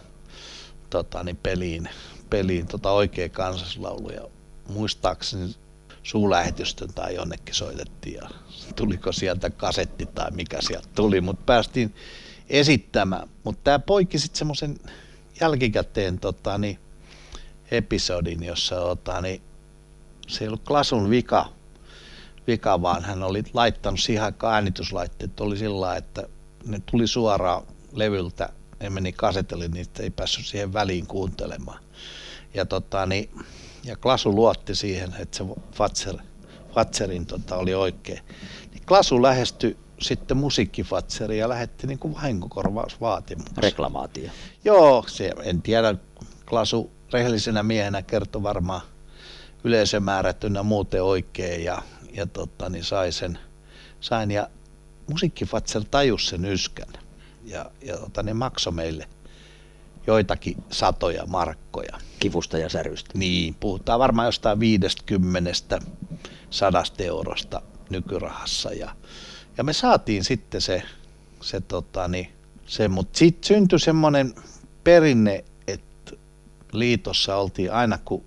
[0.89, 1.89] tota, niin peliin,
[2.29, 4.21] peliin tota oikea kansallislaulu ja
[4.69, 5.55] muistaakseni
[6.03, 8.29] suulähetystön tai jonnekin soitettiin ja
[8.75, 11.95] tuliko sieltä kasetti tai mikä sieltä tuli, mutta päästiin
[12.49, 13.29] esittämään.
[13.43, 14.79] Mutta tämä poikki sitten semmoisen
[15.41, 16.79] jälkikäteen tota, niin,
[17.71, 19.41] episodin, jossa tota, niin,
[20.27, 21.49] se ei ollut Klasun vika,
[22.47, 25.39] vika, vaan hän oli laittanut siihen aikaan äänityslaitteet.
[25.39, 26.23] Oli sillä että
[26.65, 27.63] ne tuli suoraan
[27.93, 31.83] levyltä, ne meni kasetelle, niin ei päässyt siihen väliin kuuntelemaan.
[32.53, 33.29] Ja, tota, niin,
[33.83, 35.43] ja Klasu luotti siihen, että se
[35.75, 36.17] Fatser,
[36.75, 38.19] Fatserin tota, oli oikein.
[38.71, 42.15] Niin Klasu lähestyi sitten musiikkifatseri ja lähetti niin kuin.
[43.57, 44.29] Reklamaatio.
[44.65, 45.95] Joo, se, en tiedä,
[46.49, 48.81] Klasu rehellisenä miehenä kertoi varmaan
[49.63, 51.81] yleisömäärät ynnä muuten oikein ja,
[52.13, 53.39] ja tota, niin sai sen,
[53.99, 54.49] sain ja
[55.09, 57.02] musiikkifatser tajus sen yskän
[57.45, 59.07] ja, ja tota, ne maksoi meille
[60.07, 61.99] joitakin satoja markkoja.
[62.19, 63.11] Kivusta ja särystä.
[63.13, 65.51] Niin, puhutaan varmaan jostain 50
[66.49, 68.95] sadasta eurosta nykyrahassa ja,
[69.57, 70.83] ja me saatiin sitten se,
[71.41, 72.33] se, tota, niin,
[72.65, 74.33] se mutta sitten syntyi semmoinen
[74.83, 76.11] perinne, että
[76.71, 78.23] liitossa oltiin aina kun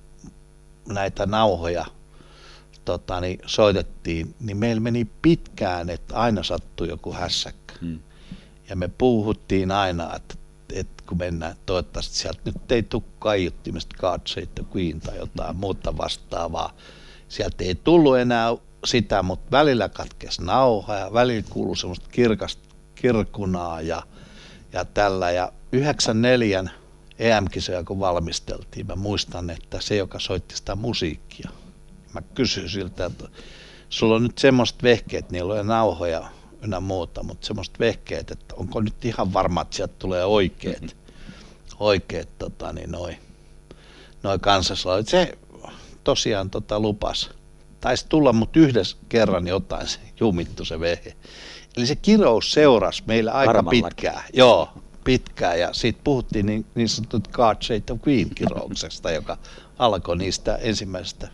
[0.89, 1.87] näitä nauhoja
[2.85, 7.75] tota, niin soitettiin, niin meillä meni pitkään, että aina sattui joku hässäkkä.
[7.81, 7.99] Hmm.
[8.69, 10.35] Ja me puhuttiin aina, että,
[10.73, 14.19] että kun mennään, toivottavasti sieltä nyt ei tule kaiuttimesta
[14.55, 16.73] the Queen tai jotain muuta vastaavaa.
[17.29, 23.81] Sieltä ei tullut enää sitä, mutta välillä katkesi nauha ja välillä kuului semmoista kirkasta kirkunaa
[23.81, 24.03] ja,
[24.73, 25.31] ja tällä.
[25.31, 26.65] Ja 94
[27.19, 31.51] EM-kisoja kun valmisteltiin, mä muistan, että se, joka soitti sitä musiikkia,
[32.15, 33.29] mä kysyin siltä, että
[33.89, 36.29] sulla on nyt semmoiset vehkeet, niillä on nauhoja
[36.67, 41.77] ynnä muuta, mutta semmoiset vehkeet, että onko nyt ihan varma, että sieltä tulee oikeat, mm-hmm.
[41.81, 43.17] oikeat tota, niin noi,
[44.23, 45.09] noi kansaslaulut.
[45.09, 45.39] Se
[46.05, 47.31] tosiaan tota, lupas.
[47.81, 51.17] Taisi tulla mut yhdessä kerran jotain, se jumittu se vehe.
[51.77, 53.85] Eli se kirous seurasi meillä aika Karmallakin.
[53.85, 54.23] pitkään.
[54.33, 54.69] Joo,
[55.05, 59.39] pitkään ja siitä puhuttiin niin, niin sanotut God Shade of Queen kirouksesta, joka
[59.79, 61.29] alkoi niistä ensimmäisistä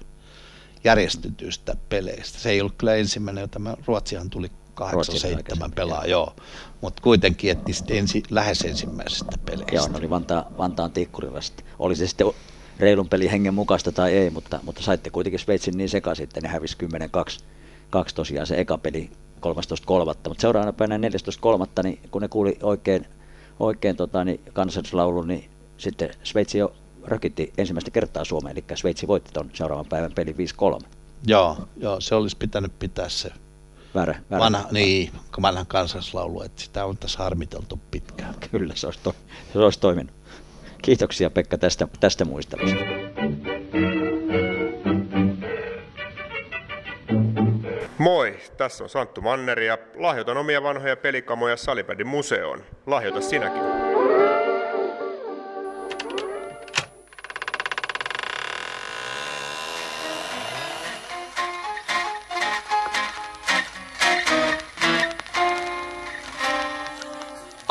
[0.85, 2.39] järjestetyistä peleistä.
[2.39, 4.51] Se ei ollut kyllä ensimmäinen, tämä Ruotsihan tuli
[4.81, 6.35] 8-7 pelaa, joo.
[6.81, 9.77] Mutta kuitenkin etti sitten ensi, lähes ensimmäisestä peleistä.
[9.77, 11.65] Joo, ne oli Vanta, Vantaan tikkurilaiset.
[11.79, 12.27] Oli se sitten
[12.79, 16.49] reilun pelin hengen mukaista tai ei, mutta, mutta saitte kuitenkin Sveitsin niin sekaisin, että ne
[16.49, 16.77] hävisi
[17.41, 17.43] 10-2
[17.93, 19.11] 2 tosiaan se eka peli
[19.41, 20.29] 13.3.
[20.29, 21.83] Mutta seuraavana päivänä 14.3.
[21.83, 23.07] Niin kun ne kuuli oikein,
[23.61, 29.31] oikein tota, niin kansallislaulun, niin sitten Sveitsi jo rökitti ensimmäistä kertaa Suomeen, eli Sveitsi voitti
[29.33, 30.37] tuon seuraavan päivän peli
[30.81, 30.85] 5-3.
[31.27, 33.33] Joo, joo, se olisi pitänyt pitää se
[33.95, 34.45] väärä, väärä.
[34.45, 35.13] Vanha, niin,
[35.43, 38.35] vanhan kansallislaulu, että sitä on tässä harmiteltu pitkään.
[38.51, 39.15] Kyllä, se olisi, to,
[39.53, 40.15] se olisi toiminut.
[40.83, 42.81] Kiitoksia Pekka tästä, tästä muistelusta.
[47.99, 52.65] Moi, tässä on Santtu Manneri ja lahjoitan omia vanhoja pelikamoja Salipädin museoon.
[52.87, 53.92] Lahjoita sinäkin.